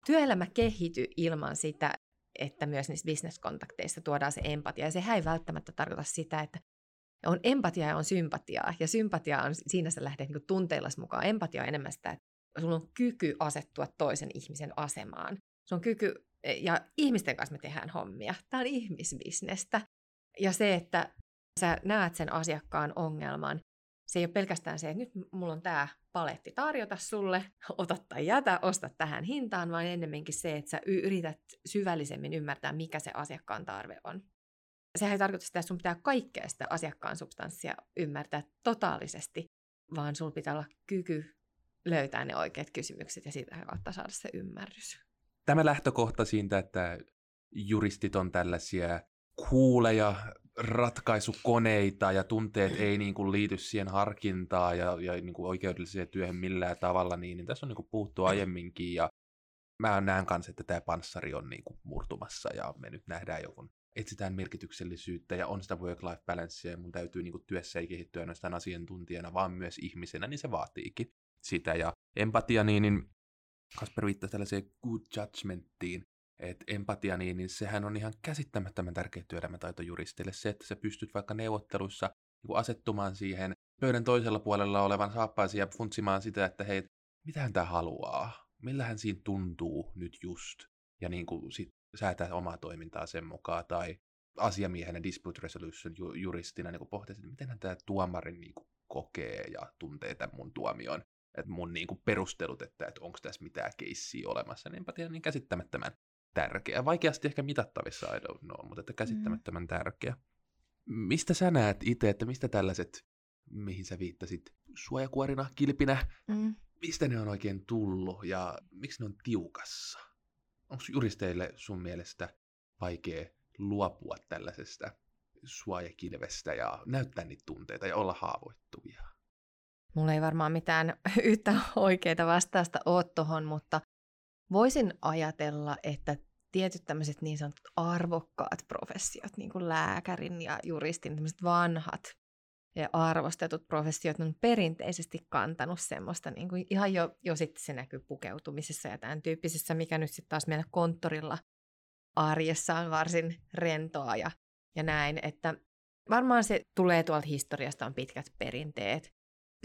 työelämä 0.05 0.47
kehity 0.53 1.05
ilman 1.17 1.55
sitä, 1.55 1.93
että 2.39 2.65
myös 2.65 2.89
niissä 2.89 3.05
bisneskontakteissa 3.05 4.01
tuodaan 4.01 4.31
se 4.31 4.41
empatia. 4.43 4.85
Ja 4.85 4.91
sehän 4.91 5.15
ei 5.15 5.25
välttämättä 5.25 5.71
tarkoita 5.75 6.03
sitä, 6.03 6.41
että 6.41 6.59
on 7.25 7.39
empatia 7.43 7.87
ja 7.87 7.97
on 7.97 8.03
sympatiaa. 8.03 8.73
Ja 8.79 8.87
sympatia 8.87 9.41
on, 9.41 9.55
siinä 9.55 9.89
sä 9.89 10.03
lähdet 10.03 10.29
niin 10.29 10.47
tunteillas 10.47 10.97
mukaan. 10.97 11.25
Empatia 11.25 11.61
on 11.61 11.67
enemmän 11.67 11.91
sitä, 11.91 12.11
että 12.11 12.25
sulla 12.61 12.75
on 12.75 12.89
kyky 12.93 13.35
asettua 13.39 13.87
toisen 13.97 14.29
ihmisen 14.33 14.73
asemaan. 14.75 15.37
Se 15.65 15.75
on 15.75 15.81
kyky, 15.81 16.13
ja 16.61 16.81
ihmisten 16.97 17.35
kanssa 17.35 17.53
me 17.53 17.59
tehdään 17.59 17.89
hommia. 17.89 18.35
Tämä 18.49 18.61
on 18.61 18.67
ihmisbisnestä. 18.67 19.81
Ja 20.39 20.51
se, 20.51 20.75
että 20.75 21.13
sä 21.59 21.77
näet 21.85 22.15
sen 22.15 22.33
asiakkaan 22.33 22.93
ongelman, 22.95 23.59
se 24.07 24.19
ei 24.19 24.25
ole 24.25 24.31
pelkästään 24.31 24.79
se, 24.79 24.89
että 24.89 24.99
nyt 24.99 25.11
mulla 25.31 25.53
on 25.53 25.61
tämä 25.61 25.87
paletti 26.11 26.51
tarjota 26.51 26.95
sulle, 26.95 27.45
ota 27.77 27.97
tai 28.09 28.25
jätä, 28.25 28.59
osta 28.61 28.89
tähän 28.97 29.23
hintaan, 29.23 29.71
vaan 29.71 29.85
ennemminkin 29.85 30.35
se, 30.35 30.57
että 30.57 30.71
sä 30.71 30.81
yrität 30.85 31.39
syvällisemmin 31.65 32.33
ymmärtää, 32.33 32.73
mikä 32.73 32.99
se 32.99 33.11
asiakkaan 33.13 33.65
tarve 33.65 33.97
on 34.03 34.21
sehän 34.99 35.11
ei 35.11 35.19
tarkoita 35.19 35.45
sitä, 35.45 35.59
että 35.59 35.67
sun 35.67 35.77
pitää 35.77 35.95
kaikkea 36.01 36.47
sitä 36.47 36.65
asiakkaan 36.69 37.17
substanssia 37.17 37.73
ymmärtää 37.97 38.43
totaalisesti, 38.63 39.45
vaan 39.95 40.15
sulla 40.15 40.31
pitää 40.31 40.53
olla 40.53 40.65
kyky 40.87 41.35
löytää 41.85 42.25
ne 42.25 42.35
oikeat 42.35 42.69
kysymykset 42.73 43.25
ja 43.25 43.31
siitä 43.31 43.65
kautta 43.69 43.91
saada 43.91 44.09
se 44.11 44.29
ymmärrys. 44.33 44.99
Tämä 45.45 45.65
lähtökohta 45.65 46.25
siitä, 46.25 46.59
että 46.59 46.97
juristit 47.51 48.15
on 48.15 48.31
tällaisia 48.31 49.01
kuuleja, 49.49 50.15
ratkaisukoneita 50.57 52.11
ja 52.11 52.23
tunteet 52.23 52.79
ei 52.79 52.97
niin 52.97 53.13
kuin 53.13 53.31
liity 53.31 53.57
siihen 53.57 53.87
harkintaan 53.87 54.77
ja, 54.77 54.97
ja 55.01 55.13
niin 55.13 55.33
kuin 55.33 55.49
oikeudelliseen 55.49 56.07
työhön 56.07 56.35
millään 56.35 56.77
tavalla, 56.79 57.17
niin, 57.17 57.37
niin 57.37 57.47
tässä 57.47 57.65
on 57.65 57.67
niin 57.67 57.75
kuin 57.75 57.87
puhuttu 57.91 58.25
aiemminkin 58.25 58.93
ja 58.93 59.09
mä 59.79 60.01
näen 60.01 60.25
kanssa, 60.25 60.49
että 60.49 60.63
tämä 60.63 60.81
panssari 60.81 61.33
on 61.33 61.49
niin 61.49 61.63
kuin 61.63 61.79
murtumassa 61.83 62.49
ja 62.55 62.73
me 62.77 62.89
nyt 62.89 63.07
nähdään 63.07 63.43
joku 63.43 63.71
etsitään 63.95 64.33
merkityksellisyyttä 64.33 65.35
ja 65.35 65.47
on 65.47 65.61
sitä 65.61 65.75
work-life 65.75 66.23
balancea 66.25 66.71
ja 66.71 66.77
mun 66.77 66.91
täytyy 66.91 67.23
niin 67.23 67.31
kuin, 67.31 67.45
työssä 67.45 67.79
ei 67.79 67.87
kehittyä 67.87 68.21
ainoastaan 68.21 68.53
asiantuntijana, 68.53 69.33
vaan 69.33 69.51
myös 69.51 69.77
ihmisenä, 69.77 70.27
niin 70.27 70.37
se 70.37 70.51
vaatiikin 70.51 71.13
sitä. 71.43 71.75
Ja 71.75 71.93
empatia, 72.15 72.63
niin, 72.63 72.81
niin 72.81 73.09
Kasper 73.79 74.05
viittasi 74.05 74.31
tällaiseen 74.31 74.71
good 74.83 75.01
judgmenttiin, 75.17 76.03
että 76.39 76.65
empatia, 76.67 77.17
niin, 77.17 77.37
niin 77.37 77.49
sehän 77.49 77.85
on 77.85 77.97
ihan 77.97 78.13
käsittämättömän 78.21 78.93
tärkeä 78.93 79.23
työelämätaito 79.27 79.81
juristille. 79.81 80.31
Se, 80.33 80.49
että 80.49 80.67
sä 80.67 80.75
pystyt 80.75 81.13
vaikka 81.13 81.33
neuvotteluissa 81.33 82.09
niin 82.47 82.57
asettumaan 82.57 83.15
siihen 83.15 83.53
pöydän 83.81 84.03
toisella 84.03 84.39
puolella 84.39 84.81
olevan 84.81 85.11
saappaisiin 85.11 85.59
ja 85.59 85.67
funtsimaan 85.67 86.21
sitä, 86.21 86.45
että 86.45 86.63
hei, 86.63 86.83
mitä 87.25 87.41
hän 87.41 87.53
tämä 87.53 87.65
haluaa? 87.65 88.47
Millähän 88.61 88.97
siinä 88.97 89.19
tuntuu 89.23 89.91
nyt 89.95 90.17
just? 90.23 90.72
Ja 91.03 91.09
niin 91.09 91.25
kuin 91.25 91.51
sit 91.51 91.75
säätää 91.95 92.35
omaa 92.35 92.57
toimintaa 92.57 93.05
sen 93.05 93.25
mukaan, 93.25 93.65
tai 93.67 93.99
asiamiehenä 94.37 95.03
dispute 95.03 95.39
resolution 95.43 95.95
juristina 96.15 96.71
niin 96.71 96.87
pohtia, 96.87 97.13
että 97.13 97.27
miten 97.27 97.59
tämä 97.59 97.75
tuomari 97.85 98.37
niin 98.37 98.53
kuin 98.53 98.67
kokee 98.87 99.43
ja 99.51 99.73
tuntee 99.79 100.15
tämän 100.15 100.35
mun 100.35 100.53
tuomion, 100.53 101.03
että 101.37 101.51
mun 101.51 101.73
niin 101.73 101.87
kuin 101.87 102.01
perustelut, 102.05 102.61
että, 102.61 102.85
että 102.87 103.01
onko 103.01 103.19
tässä 103.21 103.43
mitään 103.43 103.71
keissiä 103.77 104.29
olemassa, 104.29 104.69
niin 104.69 104.77
enpä 104.77 104.93
tiedä 104.93 105.09
niin 105.09 105.21
käsittämättömän 105.21 105.91
tärkeä. 106.33 106.85
Vaikeasti 106.85 107.27
ehkä 107.27 107.43
mitattavissa, 107.43 108.15
I 108.15 108.19
don't 108.19 108.39
know, 108.39 108.67
mutta 108.67 108.79
että 108.79 108.93
käsittämättömän 108.93 109.63
mm. 109.63 109.67
tärkeä. 109.67 110.17
Mistä 110.85 111.33
sä 111.33 111.51
näet 111.51 111.77
itse, 111.85 112.09
että 112.09 112.25
mistä 112.25 112.47
tällaiset, 112.47 113.05
mihin 113.49 113.85
sä 113.85 113.99
viittasit, 113.99 114.41
suojakuorina, 114.75 115.49
kilpinä, 115.55 116.07
mm. 116.27 116.55
mistä 116.81 117.07
ne 117.07 117.19
on 117.19 117.27
oikein 117.27 117.65
tullut 117.65 118.25
ja 118.25 118.57
miksi 118.71 118.99
ne 118.99 119.05
on 119.05 119.15
tiukassa? 119.23 120.12
Onko 120.73 120.83
juristeille 120.93 121.53
sun 121.55 121.81
mielestä 121.81 122.29
vaikea 122.81 123.25
luopua 123.57 124.15
tällaisesta 124.29 124.91
suojakilvestä 125.43 126.53
ja 126.53 126.83
näyttää 126.85 127.23
niitä 127.23 127.43
tunteita 127.45 127.87
ja 127.87 127.95
olla 127.95 128.15
haavoittuvia? 128.19 129.03
Mulla 129.95 130.13
ei 130.13 130.21
varmaan 130.21 130.51
mitään 130.51 130.97
yhtä 131.23 131.55
oikeaa 131.75 132.27
vastausta 132.27 132.79
ole 132.85 133.03
tuohon, 133.03 133.45
mutta 133.45 133.81
voisin 134.51 134.93
ajatella, 135.01 135.77
että 135.83 136.17
tietyt 136.51 136.85
tämmöiset 136.85 137.21
niin 137.21 137.37
sanotut 137.37 137.71
arvokkaat 137.75 138.59
professiot, 138.67 139.37
niin 139.37 139.49
kuin 139.49 139.69
lääkärin 139.69 140.41
ja 140.41 140.59
juristin, 140.63 141.15
tämmöiset 141.15 141.43
vanhat 141.43 142.22
ja 142.75 142.89
arvostetut 142.93 143.67
professiot 143.67 144.19
on 144.19 144.35
perinteisesti 144.41 145.25
kantanut 145.29 145.79
semmoista, 145.79 146.31
niin 146.31 146.49
kuin 146.49 146.65
ihan 146.69 146.93
jo, 146.93 147.15
jo 147.23 147.35
sitten 147.35 147.63
se 147.63 147.73
näkyy 147.73 147.99
pukeutumisessa 147.99 148.87
ja 148.87 148.97
tämän 148.97 149.21
tyyppisessä, 149.21 149.73
mikä 149.73 149.97
nyt 149.97 150.11
sitten 150.11 150.29
taas 150.29 150.47
meillä 150.47 150.65
konttorilla 150.71 151.37
arjessa 152.15 152.75
on 152.75 152.91
varsin 152.91 153.35
rentoa 153.53 154.15
ja, 154.15 154.31
ja 154.75 154.83
näin, 154.83 155.19
että 155.23 155.53
varmaan 156.09 156.43
se 156.43 156.61
tulee 156.75 157.03
tuolta 157.03 157.27
historiasta, 157.27 157.85
on 157.85 157.93
pitkät 157.93 158.25
perinteet. 158.37 159.13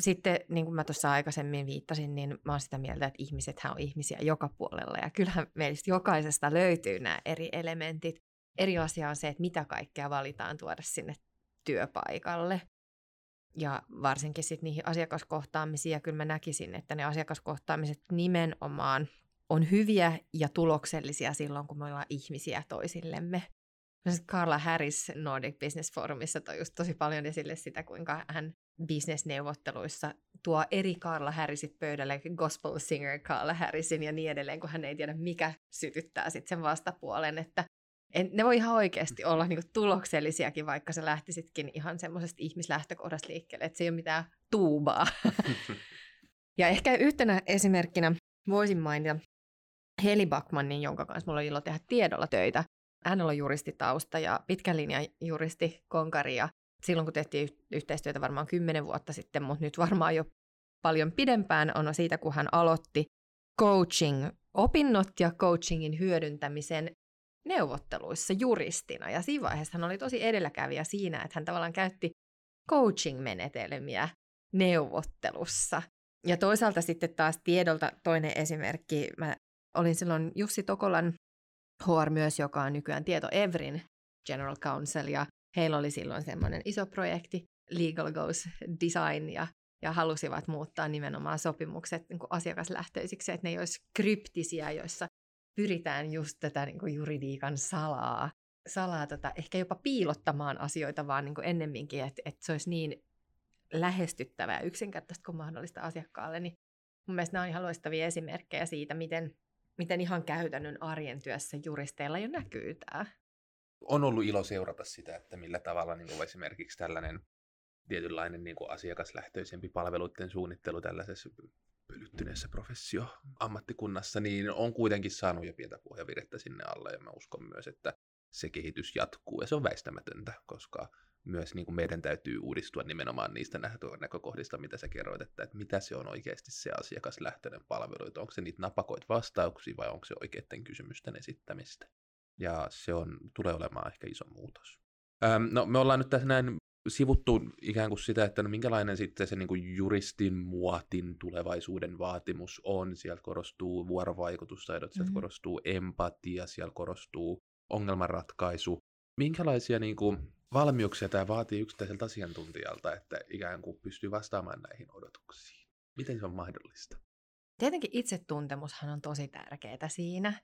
Sitten, 0.01 0.41
niin 0.49 0.65
kuin 0.65 0.75
mä 0.75 0.85
tuossa 0.85 1.11
aikaisemmin 1.11 1.67
viittasin, 1.67 2.15
niin 2.15 2.39
mä 2.45 2.53
oon 2.53 2.61
sitä 2.61 2.79
mieltä, 2.79 3.07
että 3.07 3.23
ihmisethän 3.23 3.73
on 3.73 3.79
ihmisiä 3.79 4.19
joka 4.23 4.49
puolella, 4.59 4.99
ja 5.03 5.11
kyllähän 5.11 5.47
meistä 5.55 5.91
jokaisesta 5.91 6.55
löytyy 6.55 6.99
nämä 6.99 7.19
eri 7.25 7.49
elementit. 7.53 8.23
Eri 8.59 8.79
asia 8.79 9.09
on 9.09 9.17
se, 9.17 9.29
että 9.29 9.41
mitä 9.41 9.65
kaikkea 9.65 10.11
valitaan 10.11 10.57
tuoda 10.57 10.83
sinne 10.83 11.15
työpaikalle. 11.65 12.61
Ja 13.57 13.83
varsinkin 14.03 14.45
sitten 14.45 14.65
niihin 14.65 14.87
asiakaskohtaamisiin, 14.87 15.93
ja 15.93 16.01
kyllä 16.01 16.17
mä 16.17 16.25
näkisin, 16.25 16.75
että 16.75 16.95
ne 16.95 17.05
asiakaskohtaamiset 17.05 18.03
nimenomaan 18.13 19.09
on 19.49 19.71
hyviä 19.71 20.19
ja 20.33 20.49
tuloksellisia 20.49 21.33
silloin, 21.33 21.67
kun 21.67 21.79
me 21.79 21.85
ollaan 21.85 22.07
ihmisiä 22.11 22.63
toisillemme. 22.69 23.43
Carla 24.27 24.59
Harris 24.59 25.13
Nordic 25.15 25.59
Business 25.59 25.93
Forumissa 25.93 26.41
toi 26.41 26.59
just 26.59 26.75
tosi 26.75 26.95
paljon 26.95 27.27
esille 27.27 27.57
sitä, 27.57 27.83
kuinka 27.83 28.25
hän 28.29 28.55
bisnesneuvotteluissa 28.87 30.15
tuo 30.45 30.65
eri 30.71 30.95
Carla 30.95 31.31
Harrisit 31.31 31.79
pöydälle, 31.79 32.21
gospel 32.37 32.79
singer 32.79 33.19
Carla 33.19 33.55
Harrisin 33.55 34.03
ja 34.03 34.13
niin 34.13 34.31
edelleen, 34.31 34.61
kun 34.61 34.71
hän 34.71 34.85
ei 34.85 34.97
tiedä, 34.97 35.15
mikä 35.15 35.55
sytyttää 35.71 36.31
sitten 36.31 36.49
sen 36.49 36.63
vastapuolen, 36.63 37.39
että 37.39 37.65
en, 38.15 38.31
ne 38.33 38.45
voi 38.45 38.57
ihan 38.57 38.75
oikeasti 38.75 39.25
olla 39.25 39.47
niinku 39.47 39.69
tuloksellisiakin, 39.73 40.67
vaikka 40.67 40.93
sä 40.93 41.05
lähtisitkin 41.05 41.71
ihan 41.75 41.99
semmoisesta 41.99 42.37
ihmislähtökohdasta 42.41 43.29
liikkeelle, 43.29 43.65
että 43.65 43.79
se 43.79 43.85
ei 43.85 43.91
ole 43.91 43.97
mitään 43.97 44.25
tuubaa. 44.51 45.07
ja 46.59 46.69
ehkä 46.69 46.95
yhtenä 46.95 47.43
esimerkkinä 47.47 48.13
voisin 48.49 48.79
mainita 48.79 49.17
Heli 50.05 50.27
Backmanin, 50.27 50.83
jonka 50.83 51.07
kanssa 51.07 51.27
mulla 51.27 51.41
oli 51.41 51.47
ilo 51.47 51.61
tehdä 51.61 51.79
tiedolla 51.89 52.27
töitä. 52.27 52.65
Hän 53.05 53.21
on 53.21 53.37
juristitausta 53.37 54.19
ja 54.19 54.41
pitkän 54.47 54.77
linjan 54.77 55.07
juristi 55.21 55.81
konkari 55.89 56.37
ja 56.37 56.49
silloin 56.83 57.07
kun 57.07 57.13
tehtiin 57.13 57.49
yhteistyötä 57.73 58.21
varmaan 58.21 58.47
kymmenen 58.47 58.87
vuotta 58.87 59.13
sitten, 59.13 59.43
mutta 59.43 59.65
nyt 59.65 59.79
varmaan 59.79 60.15
jo 60.15 60.25
paljon 60.83 61.13
pidempään 61.13 61.73
on 61.75 61.95
siitä, 61.95 62.19
kun 62.19 62.33
hän 62.35 62.49
aloitti 62.53 63.05
coaching-opinnot 63.61 65.09
ja 65.21 65.31
coachingin 65.31 65.99
hyödyntämisen 65.99 66.91
neuvotteluissa 67.49 68.33
juristina. 68.33 69.11
Ja 69.11 69.23
siinä 69.23 69.43
vaiheessa 69.43 69.79
hän 69.79 69.85
oli 69.85 69.99
tosi 69.99 70.25
edelläkävijä 70.25 70.85
siinä, 70.85 71.23
että 71.23 71.33
hän 71.35 71.45
tavallaan 71.45 71.73
käytti 71.73 72.11
coaching-menetelmiä 72.71 74.09
neuvottelussa. 74.55 75.83
Ja 76.27 76.37
toisaalta 76.37 76.81
sitten 76.81 77.15
taas 77.15 77.39
tiedolta 77.45 77.93
toinen 78.05 78.33
esimerkki. 78.35 79.09
Mä 79.19 79.37
olin 79.77 79.95
silloin 79.95 80.33
Jussi 80.35 80.63
Tokolan 80.63 81.15
HR 81.85 82.11
myös, 82.11 82.39
joka 82.39 82.63
on 82.63 82.73
nykyään 82.73 83.05
Tieto 83.05 83.29
Evrin 83.33 83.83
General 84.27 84.57
Counsel, 84.57 85.09
ja 85.09 85.27
heillä 85.57 85.79
oli 85.79 85.91
silloin 85.91 86.23
semmoinen 86.23 86.63
iso 86.65 86.87
projekti, 86.87 87.45
Legal 87.71 88.13
Goes 88.13 88.49
Design, 88.81 89.29
ja, 89.29 89.47
ja 89.83 89.93
halusivat 89.93 90.49
muuttaa 90.49 90.89
nimenomaan 90.89 91.39
sopimukset 91.39 92.03
niin 92.09 92.19
kuin 92.19 92.29
asiakaslähtöisiksi, 92.31 93.33
että 93.33 93.47
ne 93.47 93.51
ei 93.51 93.59
olisi 93.59 93.79
kryptisiä, 93.97 94.71
joissa 94.71 95.07
pyritään 95.59 96.13
just 96.13 96.37
tätä 96.41 96.67
niin 96.67 96.79
kuin 96.79 96.95
juridiikan 96.95 97.59
salaa, 97.59 98.31
salaa 98.67 99.07
tota, 99.07 99.33
ehkä 99.37 99.59
jopa 99.59 99.75
piilottamaan 99.75 100.61
asioita, 100.61 101.07
vaan 101.07 101.25
niin 101.25 101.35
kuin 101.35 101.45
ennemminkin, 101.45 102.05
että, 102.05 102.23
että 102.25 102.47
se 102.47 102.53
olisi 102.53 102.71
niin 102.71 103.05
lähestyttävää 103.73 104.61
yksinkertaista 104.61 105.23
kuin 105.27 105.37
mahdollista 105.37 105.81
asiakkaalle, 105.81 106.41
niin 106.41 106.59
mun 107.07 107.15
mielestä 107.15 107.37
nämä 107.37 107.43
on 107.43 107.49
ihan 107.49 107.63
loistavia 107.63 108.07
esimerkkejä 108.07 108.67
siitä, 108.67 108.95
miten, 108.95 109.35
miten 109.79 110.01
ihan 110.01 110.25
käytännön 110.25 110.83
arjen 110.83 111.23
työssä 111.23 111.59
juristeilla 111.65 112.19
jo 112.19 112.29
näkyy 112.29 112.75
tämä 112.75 113.07
on 113.81 114.05
ollut 114.05 114.25
ilo 114.25 114.45
seurata 114.45 114.85
sitä, 114.85 115.17
että 115.17 115.37
millä 115.37 115.59
tavalla 115.59 115.95
niin 115.95 116.09
kuin 116.09 116.23
esimerkiksi 116.23 116.79
tällainen 116.79 117.21
tietynlainen 117.89 118.45
niin 118.45 118.57
kuin 118.57 118.71
asiakaslähtöisempi 118.71 119.69
palveluiden 119.69 120.31
suunnittelu 120.31 120.81
tällaisessa 120.81 121.31
pölyttyneessä 121.89 122.49
professio-ammattikunnassa, 122.49 124.21
niin 124.21 124.51
on 124.51 124.75
kuitenkin 124.75 125.11
saanut 125.11 125.47
jo 125.47 125.53
pientä 125.53 125.79
pohjavirettä 125.79 126.39
sinne 126.39 126.65
alle, 126.65 126.91
ja 126.93 126.99
mä 126.99 127.11
uskon 127.11 127.49
myös, 127.49 127.69
että 127.69 127.95
se 128.31 128.51
kehitys 128.51 128.97
jatkuu, 128.97 129.41
ja 129.41 129.47
se 129.47 129.55
on 129.55 129.63
väistämätöntä, 129.63 130.33
koska 130.47 130.89
myös 131.25 131.55
niin 131.55 131.65
kuin 131.67 131.75
meidän 131.75 132.03
täytyy 132.03 132.39
uudistua 132.39 132.83
nimenomaan 132.83 133.35
niistä 133.35 133.59
näkökohdista, 134.01 134.59
mitä 134.59 134.77
sä 134.77 134.89
kerroit, 134.89 135.23
että, 135.23 135.43
että 135.43 135.59
mitä 135.59 135.81
se 135.81 135.97
on 135.97 136.09
oikeasti 136.09 136.51
se 136.51 136.71
asiakaslähtöinen 136.81 137.65
palvelu, 137.69 138.07
että 138.07 138.21
onko 138.21 138.33
se 138.33 138.41
niitä 138.41 138.63
napakoit 138.63 139.09
vastauksia 139.09 139.75
vai 139.77 139.89
onko 139.89 140.05
se 140.05 140.15
oikeiden 140.21 140.65
kysymysten 140.65 141.17
esittämistä 141.17 141.89
ja 142.39 142.67
se 142.71 142.95
on, 142.95 143.19
tulee 143.35 143.55
olemaan 143.55 143.93
ehkä 143.93 144.07
iso 144.11 144.25
muutos. 144.25 144.79
Öm, 145.25 145.49
no 145.53 145.67
me 145.67 145.79
ollaan 145.79 145.99
nyt 145.99 146.11
tässä 146.11 146.27
näin 146.27 146.57
sivuttu 146.91 147.41
ikään 147.63 147.91
kuin 147.91 147.99
sitä, 147.99 148.25
että 148.25 148.43
no 148.43 148.49
minkälainen 148.49 148.97
sitten 148.97 149.27
se 149.27 149.37
niin 149.37 149.49
kuin 149.49 149.77
juristin 149.77 150.35
muotin 150.35 151.19
tulevaisuuden 151.19 151.99
vaatimus 151.99 152.61
on. 152.65 152.97
Siellä 152.97 153.23
korostuu 153.23 153.89
vuorovaikutustaidot, 153.89 154.93
sieltä 154.93 155.05
mm-hmm. 155.05 155.15
korostuu 155.15 155.61
empatia, 155.65 156.47
siellä 156.47 156.73
korostuu 156.75 157.43
ongelmanratkaisu. 157.71 158.79
Minkälaisia 159.17 159.79
niin 159.79 159.97
kuin, 159.97 160.33
valmiuksia 160.55 161.09
tämä 161.09 161.29
vaatii 161.29 161.61
yksittäiseltä 161.61 162.05
asiantuntijalta, 162.05 162.95
että 162.95 163.21
ikään 163.31 163.63
kuin 163.63 163.79
pystyy 163.83 164.11
vastaamaan 164.11 164.61
näihin 164.63 164.87
odotuksiin? 164.93 165.69
Miten 165.97 166.19
se 166.19 166.25
on 166.25 166.35
mahdollista? 166.35 166.99
Tietenkin 167.59 167.91
itsetuntemushan 167.93 168.91
on 168.91 169.01
tosi 169.01 169.29
tärkeää 169.29 169.89
siinä, 169.89 170.41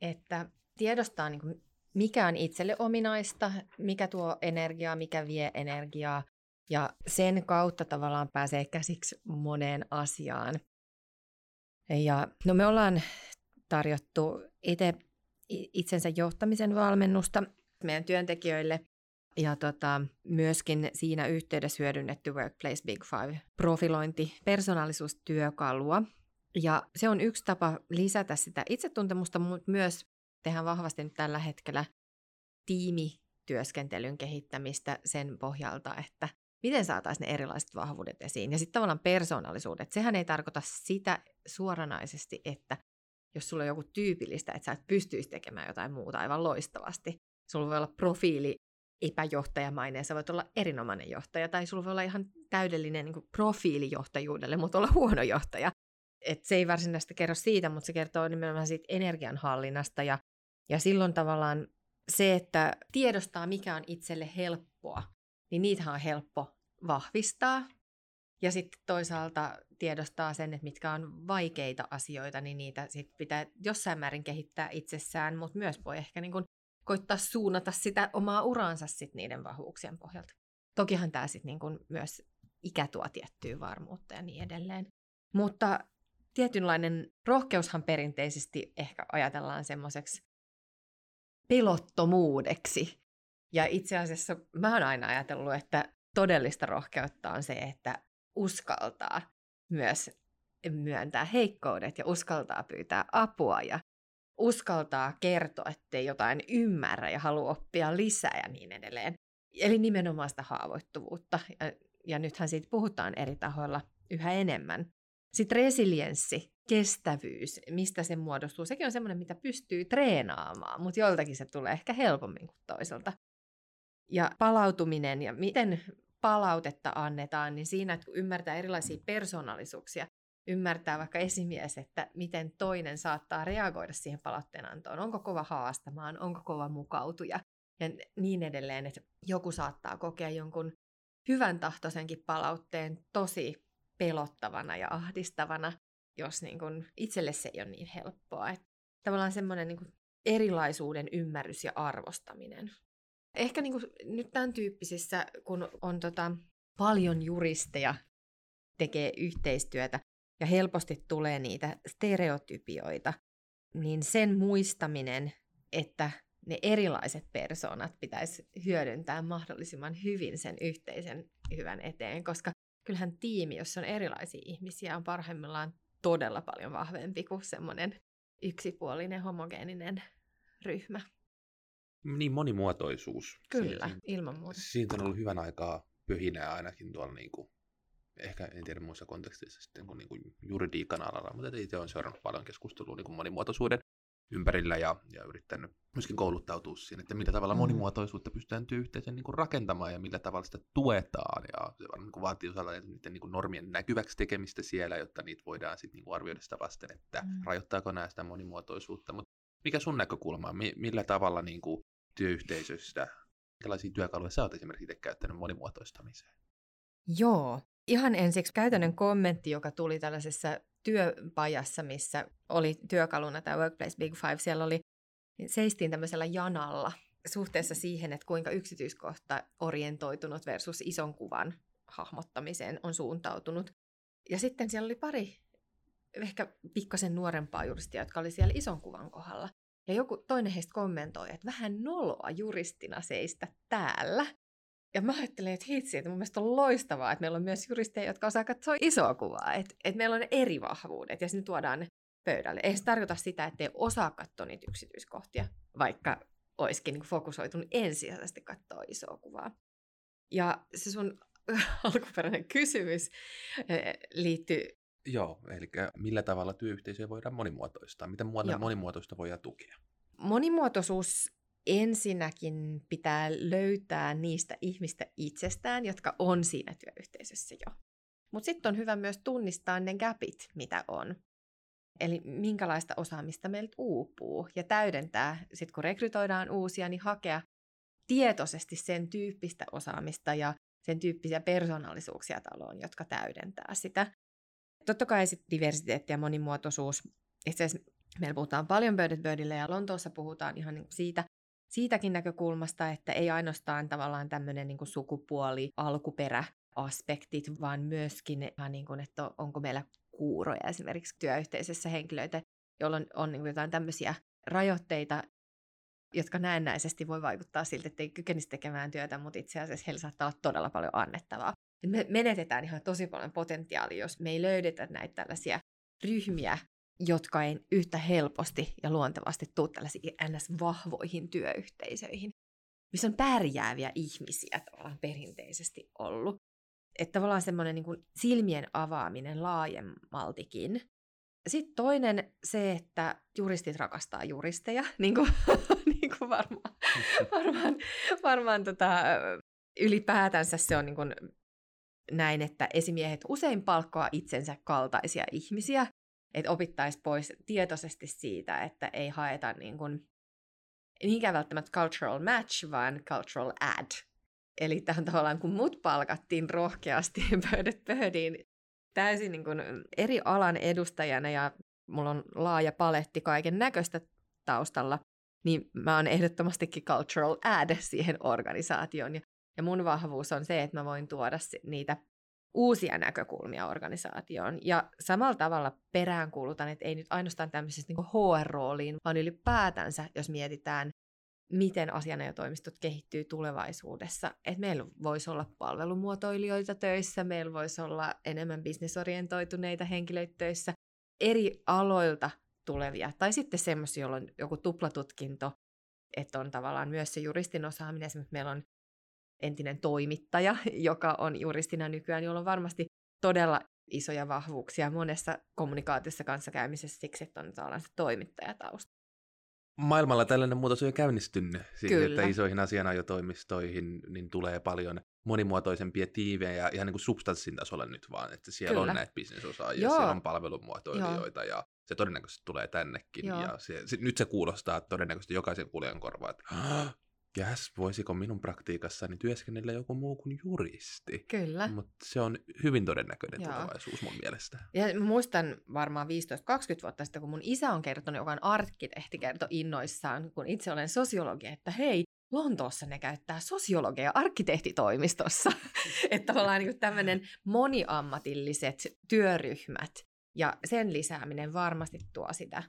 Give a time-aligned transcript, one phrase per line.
[0.00, 1.62] että tiedostaa, niin kuin,
[1.94, 6.22] mikä on itselle ominaista, mikä tuo energiaa, mikä vie energiaa,
[6.70, 10.54] ja sen kautta tavallaan pääsee käsiksi moneen asiaan.
[11.88, 13.02] Ja no me ollaan
[13.68, 14.94] tarjottu itse
[15.48, 17.42] itsensä johtamisen valmennusta
[17.84, 18.80] meidän työntekijöille
[19.36, 26.02] ja tota, myöskin siinä yhteydessä hyödynnetty Workplace Big Five profilointi persoonallisuustyökalua.
[26.62, 30.06] Ja se on yksi tapa lisätä sitä itsetuntemusta, mutta myös
[30.42, 31.84] tehdään vahvasti nyt tällä hetkellä
[32.66, 36.28] tiimityöskentelyn kehittämistä sen pohjalta, että
[36.62, 38.52] miten saataisiin ne erilaiset vahvuudet esiin.
[38.52, 39.92] Ja sitten tavallaan persoonallisuudet.
[39.92, 42.76] Sehän ei tarkoita sitä suoranaisesti, että
[43.34, 47.16] jos sulla on joku tyypillistä, että sä et pystyisi tekemään jotain muuta aivan loistavasti.
[47.50, 48.54] Sulla voi olla profiili
[49.02, 54.78] epäjohtajamainen, sä voit olla erinomainen johtaja, tai sulla voi olla ihan täydellinen niin profiilijohtajuudelle, mutta
[54.78, 55.72] olla huono johtaja.
[56.26, 60.18] Et se ei varsinaisesti kerro siitä, mutta se kertoo nimenomaan siitä energianhallinnasta, ja,
[60.70, 61.68] ja silloin tavallaan
[62.10, 65.02] se, että tiedostaa, mikä on itselle helppoa,
[65.50, 66.56] niin niitä on helppo
[66.86, 67.68] vahvistaa.
[68.42, 73.98] Ja sitten toisaalta tiedostaa sen, että mitkä on vaikeita asioita, niin niitä sit pitää jossain
[73.98, 76.44] määrin kehittää itsessään, mutta myös voi ehkä niin kun
[76.84, 80.34] koittaa suunnata sitä omaa uraansa sit niiden vahvuuksien pohjalta.
[80.74, 82.22] Tokihan tämä sitten niin myös
[82.62, 84.86] ikä tuo tiettyä varmuutta ja niin edelleen.
[85.34, 85.80] Mutta
[86.34, 90.29] tietynlainen rohkeushan perinteisesti ehkä ajatellaan semmoiseksi
[91.50, 93.00] pelottomuudeksi.
[93.52, 98.02] Ja itse asiassa mä oon aina ajatellut, että todellista rohkeutta on se, että
[98.36, 99.20] uskaltaa
[99.70, 100.10] myös
[100.70, 103.80] myöntää heikkoudet ja uskaltaa pyytää apua ja
[104.38, 109.14] uskaltaa kertoa, ettei jotain ymmärrä ja halua oppia lisää ja niin edelleen.
[109.60, 111.38] Eli nimenomaan sitä haavoittuvuutta.
[111.60, 111.72] Ja,
[112.06, 114.92] ja nythän siitä puhutaan eri tahoilla yhä enemmän.
[115.34, 121.44] Sitten resilienssi, kestävyys, mistä se muodostuu, sekin on semmoinen, mitä pystyy treenaamaan, mutta joltakin se
[121.44, 123.12] tulee ehkä helpommin kuin toiselta.
[124.12, 125.80] Ja palautuminen ja miten
[126.20, 130.06] palautetta annetaan, niin siinä, että kun ymmärtää erilaisia persoonallisuuksia,
[130.46, 134.98] ymmärtää vaikka esimies, että miten toinen saattaa reagoida siihen palautteenantoon.
[134.98, 137.40] Onko kova haastamaan, onko kova mukautuja
[137.80, 140.72] ja niin edelleen, että joku saattaa kokea jonkun
[141.28, 143.54] hyvän tahtoisenkin palautteen tosi
[143.98, 145.72] pelottavana ja ahdistavana,
[146.20, 148.50] jos niin kun itselle se ei ole niin helppoa.
[148.50, 148.66] Että
[149.04, 149.92] tavallaan semmoinen niin
[150.26, 152.70] erilaisuuden ymmärrys ja arvostaminen.
[153.34, 156.32] Ehkä niin kuin nyt tämän tyyppisissä, kun on tota,
[156.78, 157.94] paljon juristeja,
[158.78, 160.00] tekee yhteistyötä
[160.40, 163.14] ja helposti tulee niitä stereotypioita,
[163.74, 165.32] niin sen muistaminen,
[165.72, 166.10] että
[166.46, 172.52] ne erilaiset persoonat pitäisi hyödyntää mahdollisimman hyvin sen yhteisen hyvän eteen, koska
[172.86, 178.00] kyllähän tiimi, jossa on erilaisia ihmisiä, on parhaimmillaan todella paljon vahvempi kuin semmoinen
[178.42, 180.02] yksipuolinen homogeeninen
[180.64, 181.00] ryhmä.
[182.04, 183.40] Niin monimuotoisuus.
[183.50, 184.60] Kyllä, siinä, ilman muuta.
[184.60, 187.50] Siitä on ollut hyvän aikaa pöhinää ainakin tuolla niin kuin,
[188.16, 192.22] ehkä en tiedä muissa konteksteissa sitten kuin, niin kuin juridiikan alalla, mutta itse olen seurannut
[192.22, 193.78] paljon keskustelua niin kuin monimuotoisuuden
[194.30, 197.58] ympärillä ja, ja yrittänyt myöskin kouluttautua siihen, että millä tavalla mm.
[197.58, 201.44] monimuotoisuutta pystytään työyhteisön niin rakentamaan ja millä tavalla sitä tuetaan.
[201.52, 205.42] Ja se niin kuin vaatii osalla niiden niin kuin normien näkyväksi tekemistä siellä, jotta niitä
[205.46, 207.42] voidaan sitten niin arvioida sitä vasten, että mm.
[207.46, 209.12] rajoittaako nämä sitä monimuotoisuutta.
[209.12, 209.32] Mutta
[209.64, 210.56] mikä sun näkökulma on?
[210.76, 213.08] Millä tavalla niin kuin työyhteisöstä,
[213.60, 216.32] minkälaisia työkaluja sä oot esimerkiksi itse käyttänyt monimuotoistamiseen?
[217.18, 217.60] Joo,
[217.90, 224.38] ihan ensiksi käytännön kommentti, joka tuli tällaisessa työpajassa, missä oli työkaluna tämä Workplace Big Five.
[224.38, 224.80] Siellä oli,
[225.46, 226.92] seistiin tämmöisellä janalla
[227.26, 231.54] suhteessa siihen, että kuinka yksityiskohta orientoitunut versus ison kuvan
[231.88, 233.74] hahmottamiseen on suuntautunut.
[234.30, 235.36] Ja sitten siellä oli pari
[236.14, 239.48] ehkä pikkasen nuorempaa juristia, jotka oli siellä ison kuvan kohdalla.
[239.88, 244.26] Ja joku toinen heistä kommentoi, että vähän noloa juristina seistä täällä.
[244.94, 248.06] Ja mä ajattelen, että hitsi, että mun mielestä on loistavaa, että meillä on myös juristeja,
[248.06, 251.86] jotka osaa katsoa isoa kuvaa, että, että meillä on eri vahvuudet ja sitten tuodaan ne
[252.24, 252.60] pöydälle.
[252.62, 255.44] Ei se tarkoita sitä, että ei osaa katsoa niitä yksityiskohtia,
[255.78, 256.20] vaikka
[256.58, 259.50] olisikin niin fokusoitunut ensisijaisesti katsoa isoa kuvaa.
[260.30, 261.18] Ja se sun
[261.84, 263.10] alkuperäinen kysymys
[263.68, 264.68] eh, liittyy...
[265.06, 268.08] Joo, eli millä tavalla työyhteisöjä voidaan monimuotoistaa?
[268.08, 268.58] Miten Joo.
[268.58, 269.76] monimuotoista voidaan tukea?
[270.18, 271.32] Monimuotoisuus
[271.66, 277.74] ensinnäkin pitää löytää niistä ihmistä itsestään, jotka on siinä työyhteisössä jo.
[278.32, 281.16] Mutta sitten on hyvä myös tunnistaa ne gapit, mitä on.
[282.00, 287.42] Eli minkälaista osaamista meiltä uupuu ja täydentää, sitten kun rekrytoidaan uusia, niin hakea
[288.06, 294.12] tietoisesti sen tyyppistä osaamista ja sen tyyppisiä persoonallisuuksia taloon, jotka täydentää sitä.
[294.86, 297.08] Totta kai sitten diversiteetti ja monimuotoisuus.
[297.46, 301.24] Itse asiassa meillä puhutaan paljon Birded Birdille ja Lontoossa puhutaan ihan siitä,
[301.70, 306.44] siitäkin näkökulmasta, että ei ainoastaan tavallaan tämmöinen niin sukupuoli, alkuperä,
[306.76, 312.42] aspektit, vaan myöskin niin kuin, että onko meillä kuuroja esimerkiksi työyhteisössä henkilöitä,
[312.80, 314.14] jolloin on niin jotain tämmöisiä
[314.46, 315.22] rajoitteita,
[316.14, 320.28] jotka näennäisesti voi vaikuttaa siltä, että ei kykenisi tekemään työtä, mutta itse asiassa heillä saattaa
[320.28, 321.52] olla todella paljon annettavaa.
[321.86, 325.60] Me menetetään ihan tosi paljon potentiaalia, jos me ei löydetä näitä tällaisia
[326.04, 326.58] ryhmiä,
[327.00, 332.30] jotka ei yhtä helposti ja luontevasti tule tällaisiin ns-vahvoihin työyhteisöihin,
[332.92, 336.36] missä on pärjääviä ihmisiä tavallaan perinteisesti ollut.
[336.98, 340.80] Että tavallaan semmoinen niin silmien avaaminen laajemmaltikin.
[341.48, 345.32] Sitten toinen se, että juristit rakastaa juristeja, niin kuin,
[345.86, 346.76] niin kuin varmaan,
[347.36, 347.76] varmaan,
[348.22, 348.90] varmaan tota,
[349.80, 351.14] ylipäätänsä se on niin kuin
[352.12, 355.86] näin, että esimiehet usein palkkaa itsensä kaltaisia ihmisiä,
[356.34, 360.08] että opittaisi pois tietoisesti siitä, että ei haeta niin kuin,
[361.02, 363.90] niinkään välttämättä cultural match, vaan cultural ad.
[364.60, 368.38] Eli tähän tavallaan, kun mut palkattiin rohkeasti pöydät pöydiin
[368.94, 369.62] täysin niin kuin
[369.96, 371.52] eri alan edustajana ja
[371.88, 374.00] mulla on laaja paletti kaiken näköistä
[374.44, 374.98] taustalla,
[375.44, 379.14] niin mä oon ehdottomastikin cultural ad siihen organisaatioon.
[379.14, 379.20] Ja,
[379.56, 381.96] ja mun vahvuus on se, että mä voin tuoda niitä
[382.54, 384.58] uusia näkökulmia organisaatioon.
[384.62, 390.90] Ja samalla tavalla peräänkuulutan, että ei nyt ainoastaan tämmöisessä niin HR-rooliin, vaan ylipäätänsä, jos mietitään,
[391.52, 394.34] miten asianajotoimistot kehittyy tulevaisuudessa.
[394.44, 400.72] Että meillä voisi olla palvelumuotoilijoita töissä, meillä voisi olla enemmän bisnesorientoituneita henkilöitä töissä,
[401.20, 402.30] eri aloilta
[402.66, 405.52] tulevia, tai sitten semmoisia, joilla on joku tuplatutkinto,
[406.16, 408.06] että on tavallaan myös se juristin osaaminen.
[408.06, 408.62] Esimerkiksi meillä on
[409.42, 410.56] entinen toimittaja,
[410.90, 412.86] joka on juristina nykyään, jolla on varmasti
[413.20, 418.92] todella isoja vahvuuksia monessa kommunikaatiossa kanssakäymisessä siksi, että on tavallaan se toimittajatausta.
[419.76, 422.06] Maailmalla tällainen muutos on jo käynnistynyt, siis Kyllä.
[422.06, 428.06] että isoihin asianajotoimistoihin niin tulee paljon monimuotoisempia tiivejä ja ihan niin kuin substanssin tasolla nyt
[428.10, 428.90] vaan, että siellä Kyllä.
[428.90, 429.96] on näitä bisnesosaajia, Joo.
[429.96, 431.58] siellä on palvelumuotoilijoita Joo.
[431.58, 433.26] ja se todennäköisesti tulee tännekin.
[433.26, 433.40] Joo.
[433.40, 436.44] Ja se, se, nyt se kuulostaa todennäköisesti jokaisen kuulijan korvaan, että
[437.36, 441.24] jäs, voisiko minun praktiikassani työskennellä joku muu kuin juristi?
[441.28, 441.68] Kyllä.
[441.68, 443.52] Mutta se on hyvin todennäköinen Joo.
[443.52, 444.58] tulevaisuus mun mielestä.
[444.74, 446.10] Ja muistan varmaan 15-20
[446.82, 450.88] vuotta sitten, kun mun isä on kertonut, joka on arkkitehti, kertoi innoissaan, kun itse olen
[450.88, 455.52] sosiologi, että hei, Lontoossa ne käyttää sosiologia arkkitehtitoimistossa.
[456.10, 462.62] että tavallaan niin tämmöinen moniammatilliset työryhmät ja sen lisääminen varmasti tuo sitä.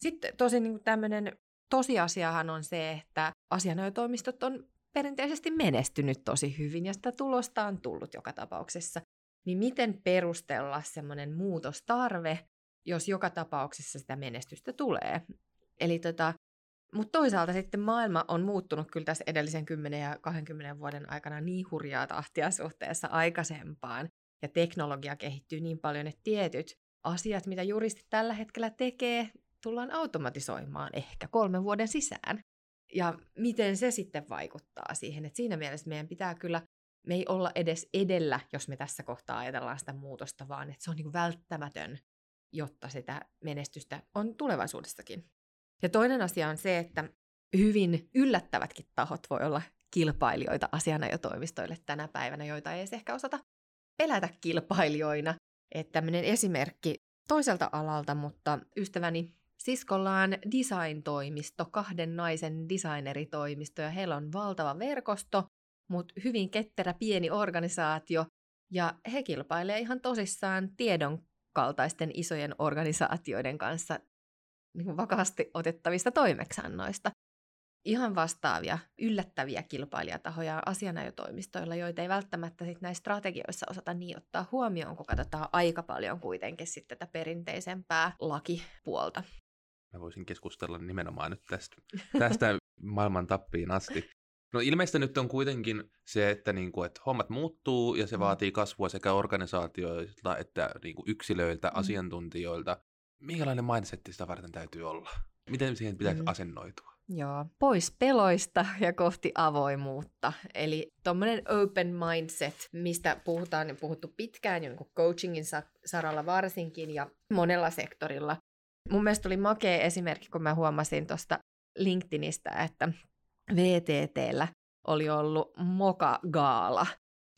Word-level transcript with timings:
Sitten 0.00 0.36
tosi 0.36 0.60
niin 0.60 0.84
tämmöinen 0.84 1.38
tosiasiahan 1.70 2.50
on 2.50 2.64
se, 2.64 2.92
että 2.92 3.32
asianajotoimistot 3.50 4.42
on 4.42 4.68
perinteisesti 4.92 5.50
menestynyt 5.50 6.24
tosi 6.24 6.58
hyvin 6.58 6.86
ja 6.86 6.92
sitä 6.92 7.12
tulosta 7.12 7.66
on 7.66 7.80
tullut 7.80 8.14
joka 8.14 8.32
tapauksessa. 8.32 9.00
Niin 9.46 9.58
miten 9.58 10.00
perustella 10.04 10.82
semmoinen 10.84 11.36
muutostarve, 11.36 12.38
jos 12.86 13.08
joka 13.08 13.30
tapauksessa 13.30 13.98
sitä 13.98 14.16
menestystä 14.16 14.72
tulee? 14.72 15.22
Eli 15.80 15.98
tota, 15.98 16.34
mutta 16.94 17.18
toisaalta 17.18 17.52
sitten 17.52 17.80
maailma 17.80 18.24
on 18.28 18.42
muuttunut 18.42 18.90
kyllä 18.90 19.04
tässä 19.04 19.24
edellisen 19.26 19.64
10 19.64 20.00
ja 20.00 20.18
20 20.20 20.78
vuoden 20.78 21.10
aikana 21.12 21.40
niin 21.40 21.66
hurjaa 21.70 22.06
tahtia 22.06 22.50
suhteessa 22.50 23.08
aikaisempaan. 23.08 24.08
Ja 24.42 24.48
teknologia 24.48 25.16
kehittyy 25.16 25.60
niin 25.60 25.78
paljon, 25.78 26.06
että 26.06 26.20
tietyt 26.24 26.74
asiat, 27.04 27.46
mitä 27.46 27.62
juristit 27.62 28.06
tällä 28.10 28.34
hetkellä 28.34 28.70
tekee, 28.70 29.30
tullaan 29.62 29.90
automatisoimaan 29.90 30.90
ehkä 30.92 31.28
kolmen 31.28 31.64
vuoden 31.64 31.88
sisään. 31.88 32.40
Ja 32.94 33.18
miten 33.38 33.76
se 33.76 33.90
sitten 33.90 34.28
vaikuttaa 34.28 34.94
siihen, 34.94 35.24
että 35.24 35.36
siinä 35.36 35.56
mielessä 35.56 35.88
meidän 35.88 36.08
pitää 36.08 36.34
kyllä, 36.34 36.62
me 37.06 37.14
ei 37.14 37.24
olla 37.28 37.50
edes 37.54 37.88
edellä, 37.94 38.40
jos 38.52 38.68
me 38.68 38.76
tässä 38.76 39.02
kohtaa 39.02 39.38
ajatellaan 39.38 39.78
sitä 39.78 39.92
muutosta, 39.92 40.48
vaan 40.48 40.70
että 40.70 40.84
se 40.84 40.90
on 40.90 40.96
niin 40.96 41.12
välttämätön, 41.12 41.98
jotta 42.52 42.88
sitä 42.88 43.20
menestystä 43.44 44.02
on 44.14 44.34
tulevaisuudessakin. 44.34 45.30
Ja 45.82 45.88
toinen 45.88 46.22
asia 46.22 46.48
on 46.48 46.56
se, 46.56 46.78
että 46.78 47.04
hyvin 47.56 48.10
yllättävätkin 48.14 48.86
tahot 48.94 49.20
voi 49.30 49.40
olla 49.42 49.62
kilpailijoita 49.90 50.68
asianajotoimistoille 50.72 51.76
tänä 51.86 52.08
päivänä, 52.08 52.44
joita 52.44 52.72
ei 52.72 52.78
edes 52.78 52.92
ehkä 52.92 53.14
osata 53.14 53.38
pelätä 53.98 54.28
kilpailijoina. 54.40 55.34
Että 55.74 55.92
tämmöinen 55.92 56.24
esimerkki 56.24 56.94
toiselta 57.28 57.68
alalta, 57.72 58.14
mutta 58.14 58.58
ystäväni 58.76 59.34
siskolla 59.66 60.20
on 60.20 60.30
design-toimisto, 60.30 61.64
kahden 61.64 62.16
naisen 62.16 62.68
designeritoimisto 62.68 63.82
ja 63.82 63.90
heillä 63.90 64.16
on 64.16 64.32
valtava 64.32 64.78
verkosto, 64.78 65.44
mutta 65.90 66.14
hyvin 66.24 66.50
ketterä 66.50 66.94
pieni 66.94 67.30
organisaatio 67.30 68.26
ja 68.72 68.94
he 69.12 69.22
kilpailee 69.22 69.78
ihan 69.78 70.00
tosissaan 70.00 70.76
tiedon 70.76 71.18
kaltaisten 71.54 72.10
isojen 72.14 72.54
organisaatioiden 72.58 73.58
kanssa 73.58 73.98
niin 74.76 74.96
vakavasti 74.96 75.50
otettavista 75.54 76.10
toimeksannoista. 76.10 77.10
Ihan 77.84 78.14
vastaavia, 78.14 78.78
yllättäviä 79.00 79.62
kilpailijatahoja 79.62 80.62
asianajotoimistoilla, 80.66 81.74
joita 81.74 82.02
ei 82.02 82.08
välttämättä 82.08 82.64
sit 82.64 82.80
näissä 82.80 83.00
strategioissa 83.00 83.66
osata 83.70 83.94
niin 83.94 84.16
ottaa 84.16 84.48
huomioon, 84.52 84.96
kun 84.96 85.06
katsotaan 85.06 85.48
aika 85.52 85.82
paljon 85.82 86.20
kuitenkin 86.20 86.66
sitten 86.66 86.98
tätä 86.98 87.12
perinteisempää 87.12 88.12
lakipuolta. 88.20 89.22
Mä 89.96 90.00
voisin 90.00 90.26
keskustella 90.26 90.78
nimenomaan 90.78 91.30
nyt 91.30 91.42
tästä, 91.48 91.76
tästä 92.18 92.58
maailman 92.82 93.26
tappiin 93.26 93.70
asti. 93.70 94.10
No 94.52 94.60
ilmeistä 94.60 94.98
nyt 94.98 95.18
on 95.18 95.28
kuitenkin 95.28 95.90
se, 96.06 96.30
että, 96.30 96.52
niin 96.52 96.72
kuin, 96.72 96.86
että 96.86 97.00
hommat 97.06 97.30
muuttuu 97.30 97.94
ja 97.94 98.06
se 98.06 98.16
mm. 98.16 98.20
vaatii 98.20 98.52
kasvua 98.52 98.88
sekä 98.88 99.12
organisaatioilta 99.12 100.36
että 100.36 100.70
niin 100.84 100.96
kuin 100.96 101.10
yksilöiltä, 101.10 101.68
mm. 101.68 101.78
asiantuntijoilta. 101.78 102.76
Minkälainen 103.20 103.64
mindsetti 103.64 104.12
sitä 104.12 104.28
varten 104.28 104.52
täytyy 104.52 104.82
olla? 104.82 105.10
Miten 105.50 105.76
siihen 105.76 105.98
pitäisi 105.98 106.22
mm. 106.22 106.28
asennoitua? 106.28 106.92
Joo, 107.08 107.44
pois 107.58 107.96
peloista 107.98 108.66
ja 108.80 108.92
kohti 108.92 109.32
avoimuutta. 109.34 110.32
Eli 110.54 110.92
tuommoinen 111.04 111.42
open 111.48 111.94
mindset, 111.94 112.68
mistä 112.72 113.20
puhutaan, 113.24 113.66
niin 113.66 113.76
puhuttu 113.80 114.08
pitkään 114.16 114.62
niin 114.62 114.76
kuin 114.76 114.90
coachingin 114.96 115.44
saralla 115.86 116.26
varsinkin 116.26 116.90
ja 116.90 117.10
monella 117.32 117.70
sektorilla. 117.70 118.36
Mun 118.90 119.04
mielestä 119.04 119.28
oli 119.28 119.36
makea 119.36 119.82
esimerkki, 119.82 120.28
kun 120.28 120.42
mä 120.42 120.54
huomasin 120.54 121.06
tuosta 121.06 121.38
LinkedInistä, 121.78 122.50
että 122.50 122.92
VTTllä 123.54 124.48
oli 124.86 125.08
ollut 125.08 125.56
Moka-gaala, 125.56 126.86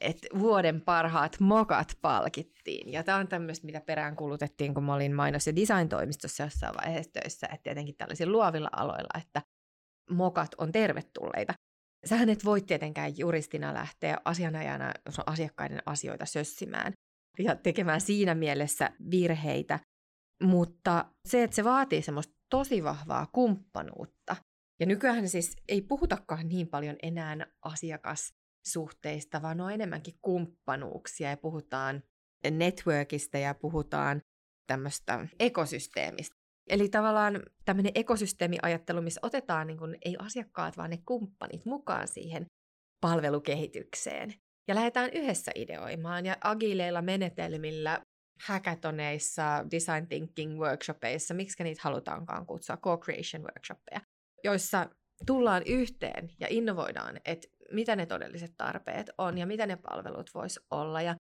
että 0.00 0.28
vuoden 0.38 0.80
parhaat 0.80 1.40
mokat 1.40 1.98
palkittiin. 2.02 2.92
Ja 2.92 3.02
tämä 3.02 3.18
on 3.18 3.28
tämmöistä, 3.28 3.66
mitä 3.66 3.80
perään 3.80 4.16
kulutettiin, 4.16 4.74
kun 4.74 4.84
mä 4.84 4.94
olin 4.94 5.12
mainos- 5.12 5.46
ja 5.46 5.56
design-toimistossa 5.56 6.42
jossain 6.42 6.74
vaiheessa 6.74 7.12
töissä, 7.12 7.46
että 7.46 7.62
tietenkin 7.62 7.96
tällaisilla 7.96 8.32
luovilla 8.32 8.68
aloilla, 8.76 9.20
että 9.20 9.42
mokat 10.10 10.54
on 10.58 10.72
tervetulleita. 10.72 11.54
Sähän 12.04 12.28
et 12.28 12.44
voi 12.44 12.60
tietenkään 12.60 13.18
juristina 13.18 13.74
lähteä 13.74 14.18
asianajana 14.24 14.92
asiakkaiden 15.26 15.82
asioita 15.86 16.26
sössimään 16.26 16.92
ja 17.38 17.56
tekemään 17.56 18.00
siinä 18.00 18.34
mielessä 18.34 18.90
virheitä, 19.10 19.78
mutta 20.42 21.04
se, 21.28 21.42
että 21.42 21.56
se 21.56 21.64
vaatii 21.64 22.02
semmoista 22.02 22.34
tosi 22.50 22.84
vahvaa 22.84 23.26
kumppanuutta. 23.32 24.36
Ja 24.80 24.86
nykyään 24.86 25.28
siis 25.28 25.56
ei 25.68 25.82
puhutakaan 25.82 26.48
niin 26.48 26.68
paljon 26.68 26.96
enää 27.02 27.46
asiakassuhteista, 27.62 29.42
vaan 29.42 29.60
on 29.60 29.72
enemmänkin 29.72 30.14
kumppanuuksia 30.22 31.30
ja 31.30 31.36
puhutaan 31.36 32.02
networkista 32.50 33.38
ja 33.38 33.54
puhutaan 33.54 34.22
tämmöistä 34.66 35.28
ekosysteemistä. 35.38 36.36
Eli 36.68 36.88
tavallaan 36.88 37.42
tämmöinen 37.64 37.92
ekosysteemiajattelu, 37.94 39.02
missä 39.02 39.20
otetaan 39.22 39.66
niin 39.66 39.78
kuin, 39.78 39.98
ei 40.04 40.16
asiakkaat, 40.18 40.76
vaan 40.76 40.90
ne 40.90 40.98
kumppanit 41.06 41.64
mukaan 41.64 42.08
siihen 42.08 42.46
palvelukehitykseen. 43.00 44.34
Ja 44.68 44.74
lähdetään 44.74 45.10
yhdessä 45.12 45.52
ideoimaan 45.54 46.26
ja 46.26 46.36
agileilla 46.44 47.02
menetelmillä 47.02 48.00
hackathoneissa, 48.46 49.64
design 49.70 50.06
thinking 50.08 50.60
workshopeissa, 50.60 51.34
miksi 51.34 51.64
niitä 51.64 51.80
halutaankaan 51.84 52.46
kutsua, 52.46 52.76
co-creation 52.76 53.42
workshoppeja, 53.42 54.00
joissa 54.44 54.90
tullaan 55.26 55.62
yhteen 55.66 56.30
ja 56.40 56.46
innovoidaan, 56.50 57.20
että 57.24 57.48
mitä 57.72 57.96
ne 57.96 58.06
todelliset 58.06 58.52
tarpeet 58.56 59.10
on 59.18 59.38
ja 59.38 59.46
mitä 59.46 59.66
ne 59.66 59.76
palvelut 59.76 60.30
vois 60.34 60.60
olla. 60.70 61.02
Ja 61.02 61.14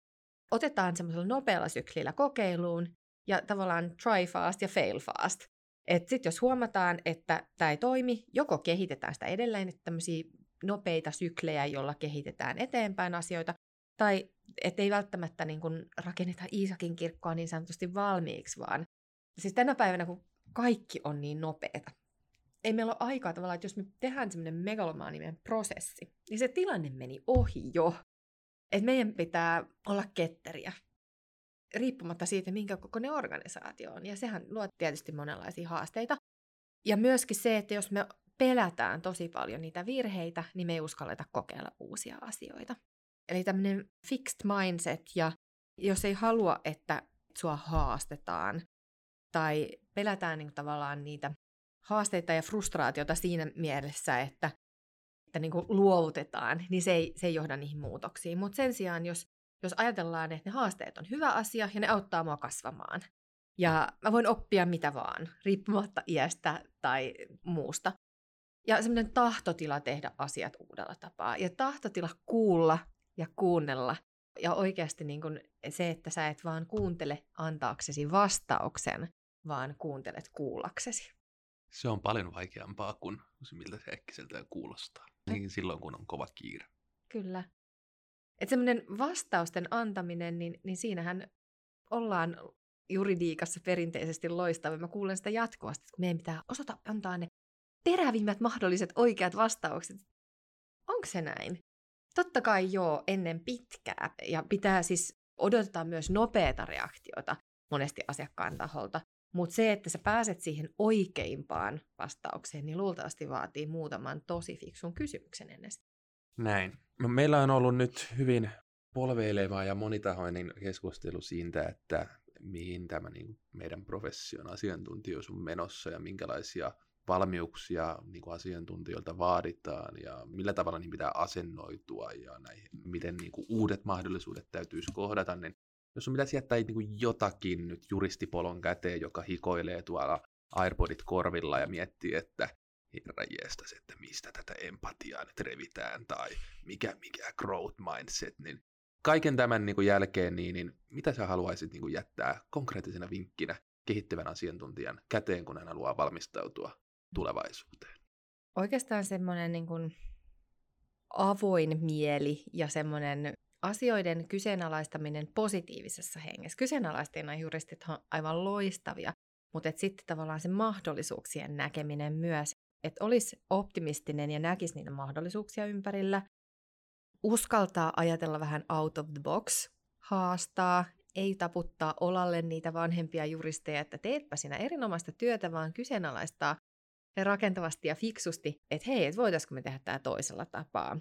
otetaan 0.50 0.96
semmoisella 0.96 1.26
nopealla 1.26 1.68
syklillä 1.68 2.12
kokeiluun 2.12 2.86
ja 3.26 3.42
tavallaan 3.46 3.90
try 4.02 4.26
fast 4.32 4.62
ja 4.62 4.68
fail 4.68 4.98
fast. 4.98 5.44
Että 5.86 6.10
sitten 6.10 6.30
jos 6.30 6.40
huomataan, 6.40 6.98
että 7.04 7.46
tämä 7.58 7.70
ei 7.70 7.76
toimi, 7.76 8.24
joko 8.32 8.58
kehitetään 8.58 9.14
sitä 9.14 9.26
edelleen, 9.26 9.68
että 9.68 9.80
tämmöisiä 9.84 10.24
nopeita 10.64 11.10
syklejä, 11.10 11.66
joilla 11.66 11.94
kehitetään 11.94 12.58
eteenpäin 12.58 13.14
asioita, 13.14 13.54
tai 13.96 14.30
ettei 14.64 14.90
välttämättä 14.90 15.44
niin 15.44 15.60
kun 15.60 15.86
rakenneta 16.04 16.44
Iisakin 16.52 16.96
kirkkoa 16.96 17.34
niin 17.34 17.48
sanotusti 17.48 17.94
valmiiksi, 17.94 18.58
vaan 18.58 18.86
siis 19.38 19.54
tänä 19.54 19.74
päivänä, 19.74 20.06
kun 20.06 20.24
kaikki 20.52 21.00
on 21.04 21.20
niin 21.20 21.40
nopeeta, 21.40 21.90
ei 22.64 22.72
meillä 22.72 22.92
ole 22.92 23.08
aikaa 23.08 23.32
tavallaan, 23.32 23.54
että 23.54 23.64
jos 23.64 23.76
me 23.76 23.84
tehdään 24.00 24.30
semmoinen 24.30 24.54
megalomaaninen 24.54 25.38
prosessi, 25.44 26.12
niin 26.30 26.38
se 26.38 26.48
tilanne 26.48 26.90
meni 26.90 27.20
ohi 27.26 27.70
jo. 27.74 27.94
Että 28.72 28.84
meidän 28.84 29.14
pitää 29.14 29.66
olla 29.88 30.04
ketteriä, 30.14 30.72
riippumatta 31.74 32.26
siitä, 32.26 32.50
minkä 32.50 32.76
kokoinen 32.76 33.12
organisaatio 33.12 33.92
on. 33.92 34.06
Ja 34.06 34.16
sehän 34.16 34.44
luo 34.48 34.66
tietysti 34.78 35.12
monenlaisia 35.12 35.68
haasteita. 35.68 36.16
Ja 36.84 36.96
myöskin 36.96 37.36
se, 37.36 37.56
että 37.56 37.74
jos 37.74 37.90
me 37.90 38.06
pelätään 38.38 39.02
tosi 39.02 39.28
paljon 39.28 39.60
niitä 39.60 39.86
virheitä, 39.86 40.44
niin 40.54 40.66
me 40.66 40.72
ei 40.72 40.80
uskalleta 40.80 41.24
kokeilla 41.32 41.70
uusia 41.80 42.18
asioita. 42.20 42.76
Eli 43.28 43.44
tämmöinen 43.44 43.90
fixed 44.08 44.40
mindset, 44.44 45.02
ja 45.14 45.32
jos 45.78 46.04
ei 46.04 46.12
halua, 46.12 46.60
että 46.64 47.02
sua 47.38 47.56
haastetaan, 47.56 48.62
tai 49.32 49.70
pelätään 49.94 50.38
niin 50.38 50.54
tavallaan 50.54 51.04
niitä 51.04 51.30
haasteita 51.84 52.32
ja 52.32 52.42
frustraatiota 52.42 53.14
siinä 53.14 53.46
mielessä, 53.56 54.20
että, 54.20 54.50
että 55.26 55.38
niin 55.38 55.50
kuin 55.50 55.66
luovutetaan, 55.68 56.66
niin 56.70 56.82
se 56.82 56.92
ei, 56.92 57.12
se 57.16 57.26
ei 57.26 57.34
johda 57.34 57.56
niihin 57.56 57.80
muutoksiin. 57.80 58.38
Mutta 58.38 58.56
sen 58.56 58.74
sijaan, 58.74 59.06
jos, 59.06 59.28
jos 59.62 59.74
ajatellaan, 59.76 60.32
että 60.32 60.50
ne 60.50 60.54
haasteet 60.54 60.98
on 60.98 61.10
hyvä 61.10 61.30
asia 61.30 61.68
ja 61.74 61.80
ne 61.80 61.88
auttaa 61.88 62.24
mua 62.24 62.36
kasvamaan, 62.36 63.00
ja 63.58 63.88
mä 64.02 64.12
voin 64.12 64.26
oppia 64.26 64.66
mitä 64.66 64.94
vaan, 64.94 65.28
riippumatta 65.44 66.02
iästä 66.06 66.64
tai 66.80 67.14
muusta. 67.44 67.92
Ja 68.66 68.82
semmoinen 68.82 69.12
tahtotila 69.12 69.80
tehdä 69.80 70.10
asiat 70.18 70.56
uudella 70.60 70.94
tapaa. 70.94 71.36
Ja 71.36 71.50
tahtotila 71.56 72.08
kuulla 72.26 72.78
ja 73.16 73.26
kuunnella. 73.36 73.96
Ja 74.42 74.54
oikeasti 74.54 75.04
niin 75.04 75.20
kun 75.20 75.40
se, 75.68 75.90
että 75.90 76.10
sä 76.10 76.28
et 76.28 76.44
vaan 76.44 76.66
kuuntele 76.66 77.24
antaaksesi 77.38 78.10
vastauksen, 78.10 79.08
vaan 79.48 79.74
kuuntelet 79.78 80.28
kuullaksesi. 80.28 81.12
Se 81.70 81.88
on 81.88 82.00
paljon 82.00 82.34
vaikeampaa 82.34 82.94
kuin 82.94 83.18
se, 83.42 83.56
miltä 83.56 83.78
se 83.84 83.90
äkkiseltään 83.92 84.46
kuulostaa. 84.50 85.06
Niin 85.30 85.50
silloin, 85.50 85.80
kun 85.80 85.94
on 85.94 86.06
kova 86.06 86.26
kiire. 86.34 86.66
Kyllä. 87.08 87.44
Että 88.40 88.50
semmoinen 88.50 88.82
vastausten 88.98 89.68
antaminen, 89.70 90.38
niin, 90.38 90.60
niin 90.64 90.76
siinähän 90.76 91.30
ollaan 91.90 92.36
juridiikassa 92.90 93.60
perinteisesti 93.64 94.28
loistava. 94.28 94.76
Mä 94.76 94.88
kuulen 94.88 95.16
sitä 95.16 95.30
jatkuvasti, 95.30 95.82
että 95.82 96.00
meidän 96.00 96.16
pitää 96.16 96.42
osata 96.48 96.78
antaa 96.84 97.18
ne 97.18 97.26
terävimmät 97.84 98.40
mahdolliset 98.40 98.92
oikeat 98.96 99.36
vastaukset. 99.36 99.96
Onko 100.88 101.06
se 101.06 101.22
näin? 101.22 101.58
Totta 102.14 102.40
kai 102.40 102.72
joo, 102.72 103.02
ennen 103.06 103.40
pitkää. 103.40 104.14
Ja 104.28 104.44
pitää 104.48 104.82
siis 104.82 105.18
odottaa 105.36 105.84
myös 105.84 106.10
nopeata 106.10 106.64
reaktiota 106.64 107.36
monesti 107.70 108.00
asiakkaan 108.08 108.58
taholta. 108.58 109.00
Mutta 109.32 109.54
se, 109.54 109.72
että 109.72 109.90
sä 109.90 109.98
pääset 109.98 110.40
siihen 110.40 110.68
oikeimpaan 110.78 111.80
vastaukseen, 111.98 112.66
niin 112.66 112.78
luultavasti 112.78 113.28
vaatii 113.28 113.66
muutaman 113.66 114.22
tosi 114.26 114.56
fiksun 114.56 114.94
kysymyksen 114.94 115.50
ennen. 115.50 115.70
Näin. 116.36 116.78
No, 117.00 117.08
meillä 117.08 117.42
on 117.42 117.50
ollut 117.50 117.76
nyt 117.76 118.08
hyvin 118.18 118.50
polveileva 118.94 119.64
ja 119.64 119.74
monitahoinen 119.74 120.52
keskustelu 120.60 121.20
siitä, 121.20 121.62
että 121.62 122.08
mihin 122.40 122.88
tämä 122.88 123.10
niin 123.10 123.38
meidän 123.52 123.84
profession 123.84 124.50
asiantuntijuus 124.50 125.30
on 125.30 125.38
menossa 125.38 125.90
ja 125.90 125.98
minkälaisia 125.98 126.72
valmiuksia 127.08 127.98
niin 128.06 128.22
kuin 128.22 128.34
asiantuntijoilta 128.34 129.18
vaaditaan 129.18 129.94
ja 130.02 130.26
millä 130.26 130.52
tavalla 130.52 130.78
niin 130.78 130.90
pitää 130.90 131.10
asennoitua 131.14 132.12
ja 132.12 132.38
näihin, 132.38 132.68
miten 132.84 133.16
niin 133.16 133.32
kuin 133.32 133.46
uudet 133.48 133.84
mahdollisuudet 133.84 134.48
täytyisi 134.52 134.92
kohdata, 134.92 135.36
niin 135.36 135.56
jos 135.94 136.08
on 136.08 136.14
pitäisi 136.14 136.36
jättää 136.36 136.58
niin 136.58 136.74
kuin 136.74 137.00
jotakin 137.00 137.68
nyt 137.68 137.86
juristipolon 137.90 138.60
käteen, 138.60 139.00
joka 139.00 139.22
hikoilee 139.22 139.82
tuolla 139.82 140.22
AirPodit 140.54 141.02
korvilla 141.02 141.58
ja 141.58 141.66
miettii, 141.66 142.14
että 142.14 142.48
herra 142.94 143.24
jeestas, 143.40 143.72
että 143.72 143.94
mistä 144.00 144.32
tätä 144.32 144.54
empatiaa 144.60 145.24
nyt 145.24 145.40
revitään 145.40 146.06
tai 146.06 146.30
mikä, 146.64 146.96
mikä 147.00 147.32
growth 147.38 147.76
mindset, 147.80 148.38
niin 148.38 148.64
kaiken 149.02 149.36
tämän 149.36 149.66
niin 149.66 149.76
kuin 149.76 149.86
jälkeen, 149.86 150.36
niin, 150.36 150.54
niin 150.54 150.72
mitä 150.88 151.12
sä 151.12 151.26
haluaisit 151.26 151.72
niin 151.72 151.80
kuin 151.80 151.92
jättää 151.92 152.40
konkreettisena 152.50 153.10
vinkkinä 153.10 153.56
kehittyvän 153.86 154.28
asiantuntijan 154.28 155.00
käteen, 155.08 155.44
kun 155.44 155.58
hän 155.58 155.68
haluaa 155.68 155.96
valmistautua 155.96 156.83
tulevaisuuteen? 157.14 157.94
Oikeastaan 158.56 159.04
semmoinen 159.04 159.52
niin 159.52 159.66
kuin 159.66 159.96
avoin 161.16 161.84
mieli 161.84 162.42
ja 162.52 162.68
semmoinen 162.68 163.32
asioiden 163.62 164.28
kyseenalaistaminen 164.28 165.28
positiivisessa 165.34 166.20
hengessä. 166.20 166.56
Kyseenalaistajana 166.56 167.34
juristit 167.34 167.84
on 167.88 167.98
aivan 168.10 168.44
loistavia, 168.44 169.12
mutta 169.54 169.72
sitten 169.76 170.06
tavallaan 170.06 170.40
se 170.40 170.48
mahdollisuuksien 170.48 171.56
näkeminen 171.56 172.12
myös, 172.12 172.52
että 172.84 173.04
olisi 173.04 173.36
optimistinen 173.50 174.30
ja 174.30 174.38
näkisi 174.38 174.74
niitä 174.74 174.90
mahdollisuuksia 174.90 175.66
ympärillä, 175.66 176.22
uskaltaa 177.22 177.92
ajatella 177.96 178.40
vähän 178.40 178.64
out 178.68 178.98
of 178.98 179.06
the 179.06 179.22
box, 179.22 179.68
haastaa, 180.02 180.84
ei 181.16 181.34
taputtaa 181.34 181.94
olalle 182.00 182.42
niitä 182.42 182.72
vanhempia 182.72 183.26
juristeja, 183.26 183.80
että 183.80 183.98
teetpä 183.98 184.36
sinä 184.36 184.56
erinomaista 184.56 185.12
työtä, 185.12 185.52
vaan 185.52 185.72
kyseenalaistaa 185.72 186.56
rakentavasti 187.22 187.88
ja 187.88 187.94
fiksusti, 187.94 188.62
että 188.70 188.90
hei, 188.90 189.06
et 189.06 189.16
voitaisiko 189.16 189.54
me 189.54 189.62
tehdä 189.62 189.80
tämä 189.84 189.98
toisella 189.98 190.46
tapaa. 190.46 191.00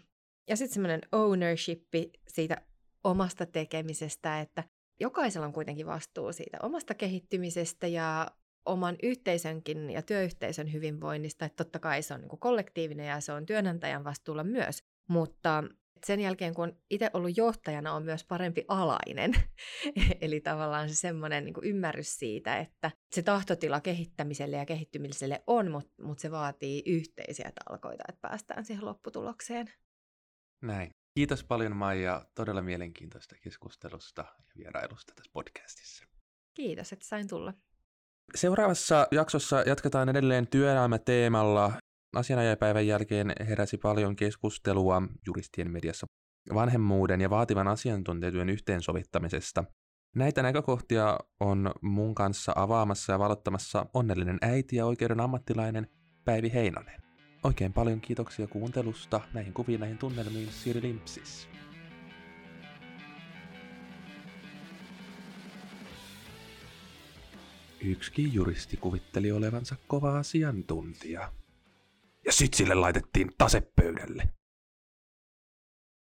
Ja 0.49 0.55
sitten 0.55 0.73
semmoinen 0.73 1.01
ownership 1.11 1.83
siitä 2.27 2.61
omasta 3.03 3.45
tekemisestä, 3.45 4.39
että 4.39 4.63
jokaisella 4.99 5.47
on 5.47 5.53
kuitenkin 5.53 5.85
vastuu 5.85 6.33
siitä 6.33 6.57
omasta 6.63 6.93
kehittymisestä 6.93 7.87
ja 7.87 8.27
oman 8.65 8.95
yhteisönkin 9.03 9.89
ja 9.89 10.01
työyhteisön 10.01 10.73
hyvinvoinnista. 10.73 11.45
Että 11.45 11.63
totta 11.63 11.79
kai 11.79 12.01
se 12.01 12.13
on 12.13 12.21
niin 12.21 12.39
kollektiivinen 12.39 13.07
ja 13.07 13.21
se 13.21 13.31
on 13.31 13.45
työnantajan 13.45 14.03
vastuulla 14.03 14.43
myös, 14.43 14.83
mutta 15.09 15.63
sen 16.05 16.19
jälkeen, 16.19 16.53
kun 16.53 16.63
on 16.63 16.77
itse 16.89 17.09
ollut 17.13 17.37
johtajana, 17.37 17.93
on 17.93 18.03
myös 18.03 18.23
parempi 18.23 18.65
alainen. 18.67 19.33
Eli 20.21 20.41
tavallaan 20.41 20.89
se 20.89 20.95
semmoinen 20.95 21.45
niin 21.45 21.55
ymmärrys 21.63 22.15
siitä, 22.15 22.57
että 22.57 22.91
se 23.11 23.21
tahtotila 23.21 23.81
kehittämiselle 23.81 24.57
ja 24.57 24.65
kehittymiselle 24.65 25.43
on, 25.47 25.71
mutta 25.71 26.03
mut 26.03 26.19
se 26.19 26.31
vaatii 26.31 26.83
yhteisiä 26.85 27.51
talkoita, 27.65 28.03
että 28.09 28.21
päästään 28.21 28.65
siihen 28.65 28.85
lopputulokseen. 28.85 29.73
Näin. 30.61 30.89
Kiitos 31.15 31.43
paljon 31.43 31.75
Maija 31.75 32.25
todella 32.35 32.61
mielenkiintoista 32.61 33.35
keskustelusta 33.43 34.21
ja 34.21 34.53
vierailusta 34.57 35.13
tässä 35.15 35.31
podcastissa. 35.33 36.05
Kiitos, 36.53 36.93
että 36.93 37.05
sain 37.05 37.27
tulla. 37.27 37.53
Seuraavassa 38.35 39.07
jaksossa 39.11 39.61
jatketaan 39.61 40.09
edelleen 40.09 40.47
työelämäteemalla. 40.47 41.73
Asianajapäivän 42.13 42.87
jälkeen 42.87 43.33
heräsi 43.47 43.77
paljon 43.77 44.15
keskustelua 44.15 45.01
juristien 45.25 45.71
mediassa 45.71 46.07
vanhemmuuden 46.53 47.21
ja 47.21 47.29
vaativan 47.29 47.67
asiantuntijatyön 47.67 48.49
yhteensovittamisesta. 48.49 49.63
Näitä 50.15 50.43
näkökohtia 50.43 51.19
on 51.39 51.71
mun 51.81 52.15
kanssa 52.15 52.53
avaamassa 52.55 53.13
ja 53.13 53.19
valottamassa 53.19 53.85
onnellinen 53.93 54.37
äiti 54.41 54.75
ja 54.75 54.85
oikeuden 54.85 55.19
ammattilainen 55.19 55.87
Päivi 56.25 56.53
Heinonen. 56.53 57.01
Oikein 57.43 57.73
paljon 57.73 58.01
kiitoksia 58.01 58.47
kuuntelusta 58.47 59.21
näihin 59.33 59.53
kuviin, 59.53 59.79
näihin 59.79 59.97
tunnelmiin 59.97 60.49
Siri 60.51 60.81
Limpsis. 60.81 61.49
Yksikin 67.81 68.33
juristi 68.33 68.77
kuvitteli 68.77 69.31
olevansa 69.31 69.75
kova 69.87 70.17
asiantuntija. 70.17 71.31
Ja 72.25 72.31
sit 72.31 72.53
sille 72.53 72.75
laitettiin 72.75 73.31
tasepöydälle. 73.37 74.29